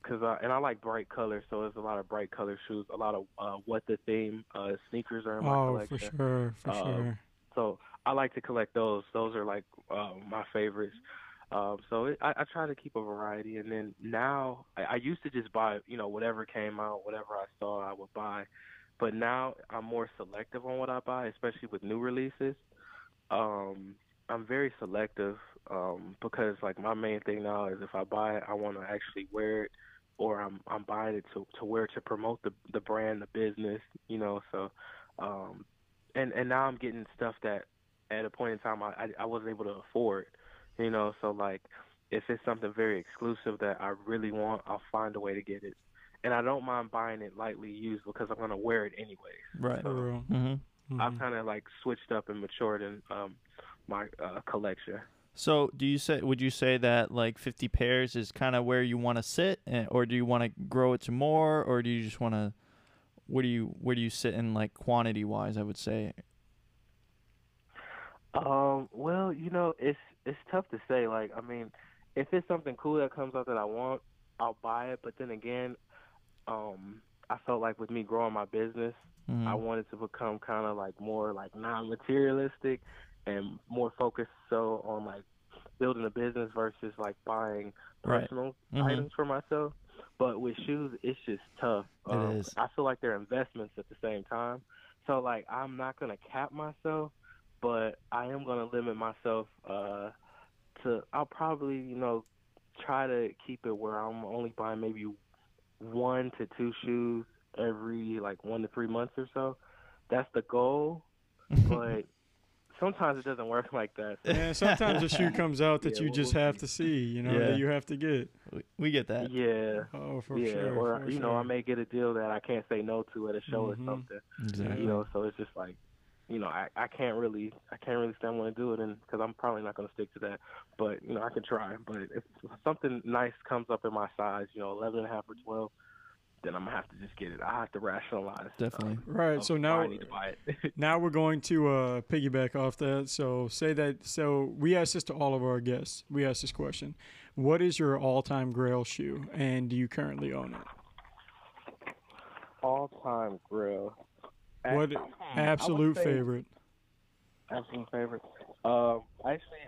cause 0.02 0.22
I, 0.22 0.38
and 0.42 0.52
I 0.52 0.58
like 0.58 0.80
bright 0.80 1.08
colors, 1.08 1.44
so 1.50 1.60
there's 1.60 1.76
a 1.76 1.80
lot 1.80 1.98
of 1.98 2.08
bright 2.08 2.30
color 2.30 2.58
shoes, 2.66 2.86
a 2.92 2.96
lot 2.96 3.14
of 3.14 3.26
uh, 3.38 3.58
what 3.66 3.84
the 3.86 3.98
theme 4.06 4.44
uh, 4.54 4.72
sneakers 4.88 5.26
are 5.26 5.38
in 5.38 5.44
my 5.44 5.54
oh, 5.54 5.66
collection. 5.68 5.98
for 5.98 6.16
sure, 6.16 6.54
for 6.64 6.70
uh, 6.70 6.82
sure. 6.82 7.18
So 7.54 7.78
I 8.06 8.12
like 8.12 8.34
to 8.34 8.40
collect 8.40 8.74
those. 8.74 9.02
Those 9.12 9.34
are 9.36 9.44
like 9.44 9.64
uh, 9.90 10.12
my 10.28 10.44
favorites. 10.52 10.94
Um, 11.52 11.78
so 11.90 12.06
it, 12.06 12.18
I, 12.22 12.30
I 12.30 12.44
try 12.52 12.66
to 12.66 12.74
keep 12.76 12.94
a 12.96 13.02
variety, 13.02 13.56
and 13.56 13.70
then 13.70 13.94
now 14.00 14.66
I, 14.76 14.82
I 14.82 14.94
used 14.96 15.22
to 15.24 15.30
just 15.30 15.52
buy, 15.52 15.78
you 15.86 15.96
know, 15.96 16.08
whatever 16.08 16.46
came 16.46 16.78
out, 16.78 17.00
whatever 17.04 17.34
I 17.34 17.46
saw, 17.58 17.80
I 17.80 17.92
would 17.92 18.12
buy. 18.14 18.44
But 19.00 19.14
now 19.14 19.54
I'm 19.70 19.84
more 19.84 20.08
selective 20.16 20.64
on 20.64 20.78
what 20.78 20.90
I 20.90 21.00
buy, 21.04 21.26
especially 21.26 21.68
with 21.72 21.82
new 21.82 21.98
releases. 21.98 22.54
Um, 23.30 23.94
I'm 24.28 24.46
very 24.46 24.72
selective 24.78 25.36
um, 25.70 26.16
because, 26.22 26.56
like, 26.62 26.78
my 26.78 26.94
main 26.94 27.20
thing 27.20 27.42
now 27.42 27.66
is 27.66 27.78
if 27.82 27.94
I 27.94 28.04
buy 28.04 28.36
it, 28.36 28.44
I 28.48 28.54
want 28.54 28.76
to 28.78 28.82
actually 28.82 29.28
wear 29.32 29.64
it 29.64 29.70
or 30.18 30.40
I'm 30.40 30.60
I'm 30.68 30.84
buying 30.84 31.16
it 31.16 31.24
to 31.34 31.46
to 31.58 31.64
wear 31.64 31.86
to 31.88 32.00
promote 32.02 32.40
the 32.42 32.52
the 32.72 32.80
brand, 32.80 33.22
the 33.22 33.26
business, 33.32 33.80
you 34.08 34.18
know. 34.18 34.40
So, 34.52 34.70
um, 35.18 35.64
and 36.14 36.32
and 36.32 36.48
now 36.48 36.62
I'm 36.62 36.76
getting 36.76 37.06
stuff 37.16 37.34
that 37.42 37.64
at 38.10 38.24
a 38.24 38.30
point 38.30 38.52
in 38.52 38.58
time 38.58 38.82
I 38.82 38.88
I, 38.88 39.08
I 39.20 39.26
wasn't 39.26 39.50
able 39.50 39.64
to 39.64 39.76
afford, 39.88 40.26
you 40.78 40.90
know. 40.90 41.14
So 41.20 41.30
like, 41.30 41.62
if 42.10 42.24
it's 42.28 42.44
something 42.44 42.72
very 42.74 43.00
exclusive 43.00 43.58
that 43.60 43.80
I 43.80 43.94
really 44.06 44.32
want, 44.32 44.62
I'll 44.66 44.82
find 44.90 45.14
a 45.16 45.20
way 45.20 45.34
to 45.34 45.42
get 45.42 45.62
it. 45.62 45.74
And 46.22 46.34
I 46.34 46.42
don't 46.42 46.64
mind 46.64 46.90
buying 46.90 47.22
it 47.22 47.36
lightly 47.36 47.70
used 47.70 48.04
because 48.04 48.28
I'm 48.30 48.38
gonna 48.38 48.56
wear 48.56 48.86
it 48.86 48.92
anyways. 48.98 49.16
Right. 49.58 49.82
For 49.82 49.94
real. 49.94 50.24
Mm-hmm. 50.30 51.00
I've 51.00 51.18
kind 51.18 51.34
of 51.34 51.46
like 51.46 51.64
switched 51.82 52.10
up 52.12 52.28
and 52.28 52.40
matured 52.40 52.82
in 52.82 53.02
um, 53.10 53.36
my 53.86 54.06
uh, 54.22 54.40
collection. 54.46 55.00
So, 55.34 55.70
do 55.76 55.86
you 55.86 55.98
say 55.98 56.20
would 56.20 56.40
you 56.40 56.50
say 56.50 56.76
that 56.78 57.10
like 57.12 57.38
50 57.38 57.68
pairs 57.68 58.16
is 58.16 58.32
kind 58.32 58.56
of 58.56 58.64
where 58.64 58.82
you 58.82 58.98
want 58.98 59.16
to 59.16 59.22
sit, 59.22 59.60
eh, 59.66 59.86
or 59.88 60.04
do 60.04 60.14
you 60.14 60.24
want 60.24 60.44
to 60.44 60.50
grow 60.68 60.92
it 60.92 61.00
to 61.02 61.12
more, 61.12 61.62
or 61.62 61.82
do 61.82 61.90
you 61.90 62.02
just 62.02 62.20
want 62.20 62.34
to? 62.34 62.52
Where 63.30 63.42
do 63.42 63.48
you 63.48 63.66
where 63.80 63.94
do 63.94 64.02
you 64.02 64.10
sit 64.10 64.34
in 64.34 64.54
like 64.54 64.74
quantity 64.74 65.24
wise? 65.24 65.56
I 65.56 65.62
would 65.62 65.78
say. 65.78 66.12
Um, 68.34 68.88
well, 68.92 69.32
you 69.32 69.50
know, 69.50 69.74
it's 69.78 69.98
it's 70.26 70.38
tough 70.50 70.68
to 70.70 70.78
say. 70.88 71.06
Like, 71.08 71.30
I 71.36 71.40
mean, 71.40 71.70
if 72.16 72.28
it's 72.32 72.46
something 72.48 72.76
cool 72.76 72.98
that 72.98 73.14
comes 73.14 73.34
out 73.34 73.46
that 73.46 73.56
I 73.56 73.64
want, 73.64 74.02
I'll 74.38 74.58
buy 74.62 74.90
it. 74.92 75.00
But 75.02 75.14
then 75.18 75.30
again, 75.30 75.76
um, 76.46 77.02
I 77.28 77.36
felt 77.46 77.60
like 77.60 77.78
with 77.78 77.90
me 77.90 78.02
growing 78.02 78.32
my 78.32 78.44
business, 78.46 78.94
Mhm. 79.28 79.46
I 79.46 79.54
wanted 79.54 79.88
to 79.90 79.96
become 79.96 80.38
kind 80.38 80.66
of 80.66 80.76
like 80.76 81.00
more 81.00 81.32
like 81.32 81.54
non-materialistic 81.54 82.80
and 83.26 83.58
more 83.68 83.92
focused 83.98 84.30
so 84.48 84.82
on 84.84 85.04
like 85.04 85.22
building 85.78 86.04
a 86.04 86.10
business 86.10 86.50
versus 86.54 86.92
like 86.98 87.16
buying 87.26 87.72
Right. 88.04 88.22
personal 88.22 88.56
Mhm. 88.72 88.86
items 88.86 89.12
for 89.14 89.24
myself. 89.24 89.72
But 90.20 90.38
with 90.38 90.54
shoes, 90.66 90.92
it's 91.02 91.18
just 91.24 91.40
tough. 91.62 91.86
It 92.06 92.12
um, 92.12 92.40
is. 92.40 92.46
I 92.58 92.66
feel 92.76 92.84
like 92.84 93.00
they're 93.00 93.16
investments 93.16 93.72
at 93.78 93.88
the 93.88 93.96
same 94.02 94.22
time. 94.24 94.60
So 95.06 95.18
like 95.18 95.46
I'm 95.50 95.78
not 95.78 95.98
gonna 95.98 96.18
cap 96.30 96.52
myself, 96.52 97.10
but 97.62 97.92
I 98.12 98.26
am 98.26 98.44
gonna 98.44 98.68
limit 98.70 98.96
myself 98.96 99.48
uh, 99.68 100.10
to. 100.82 101.00
I'll 101.14 101.24
probably 101.24 101.76
you 101.76 101.96
know 101.96 102.26
try 102.84 103.06
to 103.06 103.30
keep 103.46 103.64
it 103.64 103.76
where 103.76 103.96
I'm 103.96 104.26
only 104.26 104.52
buying 104.58 104.80
maybe 104.80 105.06
one 105.80 106.30
to 106.36 106.46
two 106.58 106.70
shoes 106.84 107.24
every 107.58 108.20
like 108.20 108.44
one 108.44 108.60
to 108.60 108.68
three 108.68 108.88
months 108.88 109.14
or 109.16 109.26
so. 109.32 109.56
That's 110.10 110.28
the 110.34 110.42
goal, 110.42 111.02
but 111.66 112.02
sometimes 112.80 113.18
it 113.18 113.24
doesn't 113.24 113.46
work 113.48 113.72
like 113.72 113.94
that. 113.96 114.18
So, 114.24 114.32
Yeah, 114.32 114.52
sometimes 114.52 115.02
a 115.02 115.08
shoe 115.08 115.30
comes 115.42 115.60
out 115.60 115.82
that 115.82 115.96
Yeah, 115.96 116.00
you 116.02 116.04
we'll- 116.06 116.14
just 116.14 116.34
we'll 116.34 116.42
have 116.44 116.56
see. 116.56 116.60
to 116.60 116.66
see, 116.66 116.98
you 117.04 117.22
know, 117.22 117.32
Yeah. 117.32 117.38
that 117.50 117.58
you 117.58 117.66
have 117.66 117.86
to 117.86 117.96
get. 117.96 118.30
We- 118.52 118.62
we 118.78 118.90
get 118.90 119.06
that. 119.08 119.30
yeah, 119.30 119.84
Oh, 119.94 120.20
for 120.22 120.38
yeah, 120.38 120.52
sure. 120.54 120.74
or 120.76 121.00
for 121.00 121.10
you 121.10 121.20
know 121.20 121.36
I 121.36 121.42
may 121.44 121.62
get 121.62 121.78
a 121.78 121.84
deal 121.84 122.14
that 122.14 122.30
I 122.30 122.40
can't 122.40 122.64
say 122.68 122.82
no 122.82 123.04
to 123.14 123.28
at 123.28 123.36
a 123.36 123.40
show 123.42 123.66
Mhm. 123.66 123.72
or 123.72 123.76
something. 123.84 124.20
Exactly. 124.42 124.80
You 124.82 124.88
know, 124.88 125.06
so 125.12 125.22
it's 125.24 125.36
just 125.36 125.54
like, 125.54 125.76
you 126.28 126.38
know, 126.38 126.48
I 126.48 126.68
I 126.76 126.86
can't 126.88 127.16
really 127.16 127.52
I 127.70 127.76
can't 127.76 127.98
really 127.98 128.14
say 128.20 128.28
I'm 128.28 128.38
to 128.42 128.50
do 128.52 128.72
it, 128.72 128.80
and 128.80 129.00
because 129.02 129.20
I'm 129.20 129.34
probably 129.34 129.62
not 129.62 129.74
going 129.74 129.88
to 129.88 129.94
stick 129.94 130.12
to 130.14 130.18
that. 130.20 130.40
But 130.78 131.02
you 131.02 131.14
know, 131.14 131.22
I 131.22 131.28
can 131.30 131.42
try. 131.42 131.76
But 131.86 132.02
if 132.14 132.24
something 132.64 133.02
nice 133.04 133.32
comes 133.48 133.66
up 133.70 133.84
in 133.84 133.92
my 133.92 134.08
size, 134.16 134.46
you 134.54 134.60
know, 134.62 134.72
eleven 134.72 135.00
and 135.00 135.08
a 135.08 135.10
half 135.10 135.24
or 135.28 135.34
twelve, 135.44 135.70
then 136.42 136.54
I'm 136.54 136.64
gonna 136.64 136.76
have 136.76 136.88
to 136.88 136.96
just 136.96 137.16
get 137.16 137.32
it. 137.32 137.40
I 137.42 137.60
have 137.60 137.72
to 137.72 137.78
rationalize. 137.78 138.48
Definitely. 138.58 138.92
um, 138.92 139.02
Right. 139.06 139.44
So 139.44 139.56
now, 139.56 139.80
I 139.80 139.86
need 139.86 140.00
to 140.00 140.06
buy 140.06 140.34
it. 140.46 140.72
now 140.76 140.98
we're 140.98 141.10
going 141.10 141.40
to 141.42 141.68
uh, 141.68 142.00
piggyback 142.02 142.56
off 142.56 142.76
that. 142.78 143.08
So 143.08 143.48
say 143.48 143.72
that. 143.74 144.06
So 144.06 144.54
we 144.58 144.76
ask 144.76 144.94
this 144.94 145.04
to 145.04 145.14
all 145.14 145.34
of 145.34 145.42
our 145.42 145.60
guests. 145.60 146.04
We 146.10 146.24
ask 146.24 146.40
this 146.40 146.52
question: 146.52 146.94
What 147.34 147.60
is 147.60 147.78
your 147.78 147.98
all-time 147.98 148.52
Grail 148.52 148.84
shoe, 148.84 149.24
and 149.34 149.68
do 149.68 149.76
you 149.76 149.88
currently 149.88 150.32
own 150.32 150.54
it? 150.54 151.94
All 152.62 152.88
time 153.02 153.38
Grail. 153.48 153.94
What 154.64 154.92
absolute 155.36 155.96
favorite? 155.96 156.44
Absolute 157.50 157.90
favorite. 157.90 158.22
Um, 158.64 159.02
actually, 159.26 159.58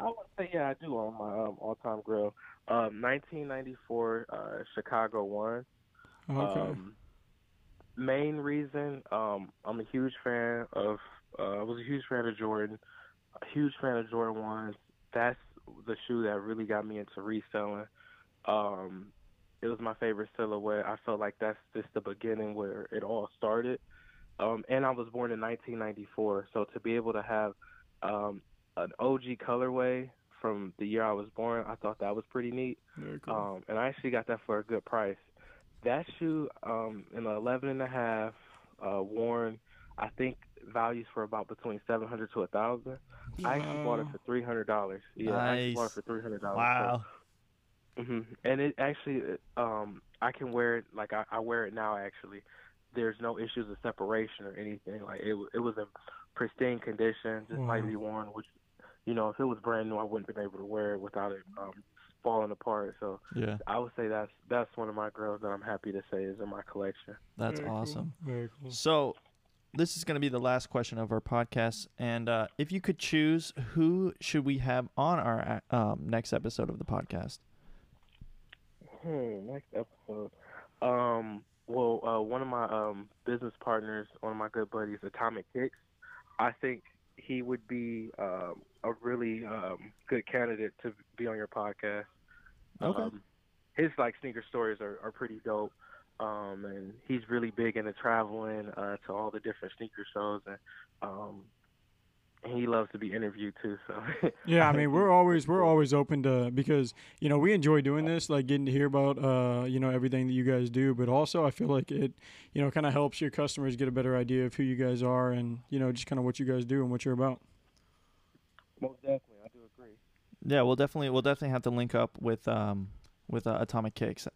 I 0.00 0.04
would 0.04 0.14
say 0.38 0.50
yeah, 0.52 0.68
I 0.70 0.74
do 0.84 0.96
own 0.96 1.14
my 1.18 1.32
um, 1.32 1.56
all 1.58 1.78
time 1.82 2.00
Grail. 2.04 2.34
Um, 2.68 3.00
1994 3.00 4.26
uh, 4.28 4.64
Chicago 4.74 5.22
one. 5.24 5.64
Okay. 6.30 6.60
Um, 6.60 6.92
main 7.96 8.36
reason, 8.36 9.02
um, 9.10 9.50
I'm 9.64 9.80
a 9.80 9.84
huge 9.92 10.12
fan 10.24 10.66
of. 10.72 10.98
Uh, 11.38 11.58
I 11.58 11.62
was 11.62 11.78
a 11.80 11.84
huge 11.84 12.02
fan 12.08 12.26
of 12.26 12.36
Jordan. 12.36 12.78
A 13.42 13.46
huge 13.52 13.72
fan 13.80 13.96
of 13.96 14.10
Jordan 14.10 14.42
ones. 14.42 14.74
That's 15.12 15.36
the 15.86 15.96
shoe 16.06 16.22
that 16.22 16.40
really 16.40 16.64
got 16.64 16.86
me 16.86 16.98
into 16.98 17.20
reselling. 17.20 17.86
Um, 18.46 19.06
it 19.62 19.68
was 19.68 19.78
my 19.80 19.94
favorite 19.94 20.30
silhouette. 20.36 20.86
I 20.86 20.96
felt 21.04 21.20
like 21.20 21.34
that's 21.40 21.58
just 21.74 21.88
the 21.94 22.00
beginning 22.00 22.54
where 22.54 22.86
it 22.92 23.02
all 23.02 23.28
started. 23.36 23.80
Um, 24.38 24.64
and 24.68 24.84
I 24.84 24.90
was 24.90 25.08
born 25.12 25.32
in 25.32 25.40
1994, 25.40 26.48
so 26.52 26.66
to 26.72 26.80
be 26.80 26.94
able 26.94 27.12
to 27.14 27.22
have 27.22 27.52
um, 28.02 28.42
an 28.76 28.90
OG 28.98 29.38
colorway 29.46 30.10
from 30.40 30.74
the 30.78 30.86
year 30.86 31.02
I 31.02 31.12
was 31.12 31.26
born, 31.34 31.64
I 31.66 31.74
thought 31.76 31.98
that 32.00 32.14
was 32.14 32.24
pretty 32.30 32.50
neat. 32.50 32.78
Cool. 33.24 33.34
Um, 33.34 33.62
and 33.68 33.78
I 33.78 33.88
actually 33.88 34.10
got 34.10 34.26
that 34.28 34.40
for 34.46 34.58
a 34.58 34.64
good 34.64 34.84
price. 34.84 35.16
That 35.84 36.04
shoe, 36.18 36.48
um, 36.62 37.04
in 37.12 37.26
an 37.26 37.36
11 37.36 37.68
and 37.68 37.82
a 37.82 37.86
half, 37.86 38.34
uh, 38.84 39.02
worn, 39.02 39.58
I 39.98 40.08
think 40.18 40.36
values 40.72 41.06
for 41.14 41.22
about 41.22 41.48
between 41.48 41.80
700 41.86 42.30
to 42.34 42.42
a 42.42 42.46
thousand. 42.48 42.98
I 43.44 43.56
actually 43.56 43.78
bought 43.78 44.00
it 44.00 44.06
for 44.10 44.18
three 44.26 44.42
hundred 44.42 44.66
dollars. 44.66 45.02
Yeah, 45.16 45.32
I 45.36 45.54
actually 45.54 45.74
bought 45.74 45.86
it 45.86 45.92
for 45.94 46.02
three 46.02 46.22
hundred 46.22 46.40
dollars. 46.42 46.56
Wow. 46.78 47.04
hmm 47.98 48.20
And 48.44 48.60
it 48.60 48.74
actually, 48.78 49.22
um, 49.56 50.02
I 50.20 50.32
can 50.32 50.52
wear 50.52 50.78
it 50.78 50.84
like 50.94 51.12
I, 51.12 51.24
I 51.30 51.38
wear 51.40 51.66
it 51.66 51.74
now. 51.74 51.96
Actually, 51.96 52.42
there's 52.94 53.16
no 53.20 53.38
issues 53.38 53.68
of 53.70 53.76
separation 53.82 54.46
or 54.46 54.54
anything. 54.54 55.02
Like 55.02 55.20
it, 55.20 55.36
it 55.54 55.58
was 55.58 55.74
in 55.78 55.84
pristine 56.34 56.78
condition, 56.78 57.46
just 57.48 57.60
Wow. 57.60 57.68
lightly 57.68 57.96
worn. 57.96 58.28
Which, 58.28 58.46
you 59.06 59.14
know, 59.14 59.30
if 59.30 59.40
it 59.40 59.44
was 59.44 59.58
brand 59.62 59.88
new, 59.88 59.96
I 59.96 60.02
wouldn't 60.04 60.28
have 60.28 60.36
been 60.36 60.44
able 60.44 60.58
to 60.58 60.64
wear 60.64 60.94
it 60.94 61.00
without 61.00 61.32
it 61.32 61.42
um, 61.58 61.72
falling 62.22 62.50
apart. 62.50 62.96
So 63.00 63.20
Yeah. 63.34 63.56
I 63.66 63.78
would 63.78 63.92
say 63.96 64.08
that's 64.08 64.30
that's 64.48 64.76
one 64.76 64.88
of 64.88 64.94
my 64.94 65.10
girls 65.10 65.40
that 65.42 65.48
I'm 65.48 65.62
happy 65.62 65.92
to 65.92 66.02
say 66.10 66.24
is 66.24 66.38
in 66.40 66.48
my 66.50 66.62
collection. 66.70 67.16
That's 67.38 67.58
Very 67.60 67.70
cool. 67.70 67.78
awesome. 67.78 68.12
Very 68.22 68.48
cool. 68.60 68.70
So, 68.70 69.14
this 69.74 69.96
is 69.96 70.04
going 70.04 70.14
to 70.14 70.20
be 70.20 70.28
the 70.30 70.40
last 70.40 70.70
question 70.70 70.96
of 70.98 71.12
our 71.12 71.20
podcast, 71.20 71.86
and 71.98 72.28
uh, 72.30 72.46
if 72.56 72.72
you 72.72 72.80
could 72.80 72.98
choose, 72.98 73.52
who 73.74 74.14
should 74.22 74.44
we 74.44 74.58
have 74.58 74.88
on 74.96 75.18
our 75.18 75.60
um, 75.70 76.04
next 76.06 76.32
episode 76.32 76.70
of 76.70 76.78
the 76.78 76.84
podcast? 76.84 77.40
Hmm, 79.02 79.46
next 79.46 79.66
episode. 79.74 80.30
Um, 80.80 81.42
well, 81.66 82.00
uh, 82.06 82.20
one 82.22 82.42
of 82.42 82.48
my 82.48 82.64
um, 82.64 83.08
business 83.26 83.52
partners, 83.60 84.08
one 84.20 84.32
of 84.32 84.38
my 84.38 84.48
good 84.48 84.70
buddies, 84.70 84.98
Atomic 85.02 85.44
Kicks, 85.52 85.76
I 86.38 86.52
think 86.52 86.82
he 87.16 87.42
would 87.42 87.66
be 87.68 88.10
um, 88.18 88.62
a 88.84 88.92
really 89.02 89.44
um, 89.44 89.92
good 90.08 90.26
candidate 90.26 90.72
to 90.82 90.92
be 91.16 91.26
on 91.26 91.36
your 91.36 91.48
podcast. 91.48 92.04
Okay. 92.82 93.02
Um, 93.02 93.22
his 93.74 93.90
like 93.98 94.14
sneaker 94.20 94.44
stories 94.48 94.80
are, 94.80 94.98
are 95.02 95.12
pretty 95.12 95.40
dope. 95.44 95.72
Um, 96.18 96.64
and 96.64 96.92
he's 97.06 97.20
really 97.28 97.50
big 97.50 97.76
into 97.76 97.92
traveling 97.92 98.70
uh, 98.76 98.96
to 99.06 99.12
all 99.12 99.30
the 99.30 99.40
different 99.40 99.74
sneaker 99.76 100.06
shows, 100.14 100.40
and 100.46 100.56
um, 101.02 101.42
he 102.44 102.66
loves 102.66 102.90
to 102.92 102.98
be 102.98 103.12
interviewed 103.12 103.54
too. 103.62 103.76
So 103.86 103.94
Yeah, 104.46 104.68
I 104.68 104.72
mean, 104.72 104.92
we're 104.92 105.10
always 105.10 105.48
we're 105.48 105.64
always 105.70 105.92
open 105.92 106.22
to 106.24 106.50
because 106.52 106.94
you 107.20 107.28
know 107.28 107.38
we 107.38 107.52
enjoy 107.52 107.80
doing 107.80 108.04
this, 108.04 108.30
like 108.30 108.46
getting 108.46 108.66
to 108.66 108.72
hear 108.72 108.86
about 108.86 109.18
uh 109.18 109.64
you 109.64 109.80
know 109.80 109.90
everything 109.90 110.26
that 110.28 110.32
you 110.32 110.44
guys 110.44 110.70
do, 110.70 110.94
but 110.94 111.08
also 111.08 111.44
I 111.44 111.50
feel 111.50 111.68
like 111.68 111.90
it 111.90 112.12
you 112.52 112.62
know 112.62 112.70
kind 112.70 112.86
of 112.86 112.92
helps 112.92 113.20
your 113.20 113.30
customers 113.30 113.74
get 113.76 113.88
a 113.88 113.92
better 113.92 114.16
idea 114.16 114.46
of 114.46 114.54
who 114.54 114.62
you 114.62 114.76
guys 114.76 115.02
are 115.02 115.32
and 115.32 115.58
you 115.70 115.78
know 115.78 115.90
just 115.92 116.06
kind 116.06 116.18
of 116.18 116.24
what 116.24 116.38
you 116.38 116.46
guys 116.46 116.64
do 116.64 116.82
and 116.82 116.90
what 116.90 117.04
you're 117.04 117.14
about. 117.14 117.40
most 118.80 119.00
definitely, 119.02 119.36
I 119.44 119.48
do 119.52 119.58
agree. 119.74 119.94
Yeah, 120.44 120.62
we'll 120.62 120.76
definitely 120.76 121.10
we'll 121.10 121.22
definitely 121.22 121.50
have 121.50 121.62
to 121.62 121.70
link 121.70 121.94
up 121.94 122.10
with 122.20 122.46
um 122.46 122.88
with 123.28 123.46
uh, 123.46 123.58
Atomic 123.60 123.94
Kicks. 123.94 124.28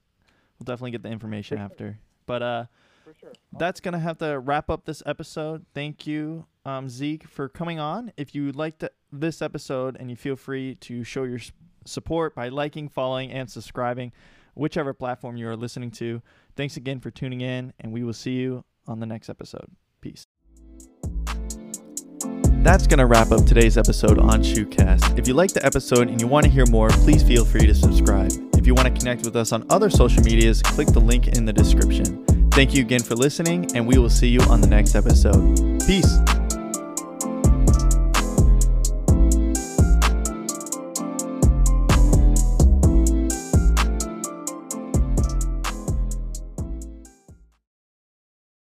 We'll 0.59 0.65
definitely 0.65 0.91
get 0.91 1.03
the 1.03 1.11
information 1.11 1.59
after. 1.59 1.99
But 2.27 2.43
uh, 2.43 2.65
For 3.05 3.15
sure. 3.19 3.33
that's 3.59 3.81
gonna 3.81 3.99
have 4.01 4.19
to 4.19 4.39
wrap 4.39 4.69
up 4.69 4.85
this 4.85 5.03
episode. 5.07 5.65
Thank 5.75 6.07
you, 6.07 6.47
um, 6.65 6.89
Zeke, 6.89 7.27
for 7.27 7.49
coming 7.49 7.79
on. 7.79 8.13
If 8.17 8.35
you 8.35 8.53
liked 8.53 8.85
this 9.13 9.43
episode 9.43 9.97
and 9.99 10.11
you 10.11 10.17
feel 10.17 10.37
free 10.37 10.75
to 10.77 11.05
show 11.05 11.25
your 11.25 11.41
support 11.87 12.35
by 12.35 12.49
liking, 12.49 12.89
following, 12.89 13.31
and 13.33 13.51
subscribing, 13.51 14.13
whichever 14.55 14.93
platform 14.93 15.37
you 15.37 15.49
are 15.49 15.57
listening 15.57 15.91
to. 15.93 16.23
Thanks 16.57 16.77
again 16.77 17.01
for 17.01 17.11
tuning 17.11 17.41
in, 17.41 17.73
and 17.81 17.93
we 17.93 18.05
will 18.05 18.13
see 18.13 18.33
you 18.33 18.65
on 18.87 19.01
the 19.01 19.07
next 19.07 19.29
episode. 19.29 19.71
Peace. 20.01 20.27
That's 22.63 22.87
going 22.87 22.99
to 22.99 23.07
wrap 23.07 23.31
up 23.31 23.47
today's 23.47 23.79
episode 23.79 24.19
on 24.19 24.43
Shoecast. 24.43 25.19
If 25.19 25.27
you 25.27 25.33
liked 25.33 25.55
the 25.55 25.65
episode 25.65 26.09
and 26.09 26.21
you 26.21 26.27
want 26.27 26.45
to 26.45 26.53
hear 26.53 26.67
more, 26.67 26.91
please 26.91 27.23
feel 27.23 27.45
free 27.45 27.67
to 27.67 27.75
subscribe. 27.75 28.33
If 28.55 28.67
you 28.67 28.75
want 28.75 28.87
to 28.87 28.93
connect 28.93 29.25
with 29.25 29.35
us 29.35 29.53
on 29.53 29.65
other 29.71 29.89
social 29.89 30.23
medias, 30.23 30.61
click 30.61 30.89
the 30.89 31.01
link 31.01 31.29
in 31.29 31.47
the 31.47 31.53
description. 31.55 32.51
Thank 32.51 32.75
you 32.75 32.83
again 32.83 33.03
for 33.03 33.15
listening, 33.15 33.75
and 33.75 33.87
we 33.87 33.97
will 33.97 34.11
see 34.11 34.29
you 34.29 34.41
on 34.43 34.61
the 34.61 34.67
next 34.67 34.95
episode. 34.95 35.81
Peace. 35.87 36.40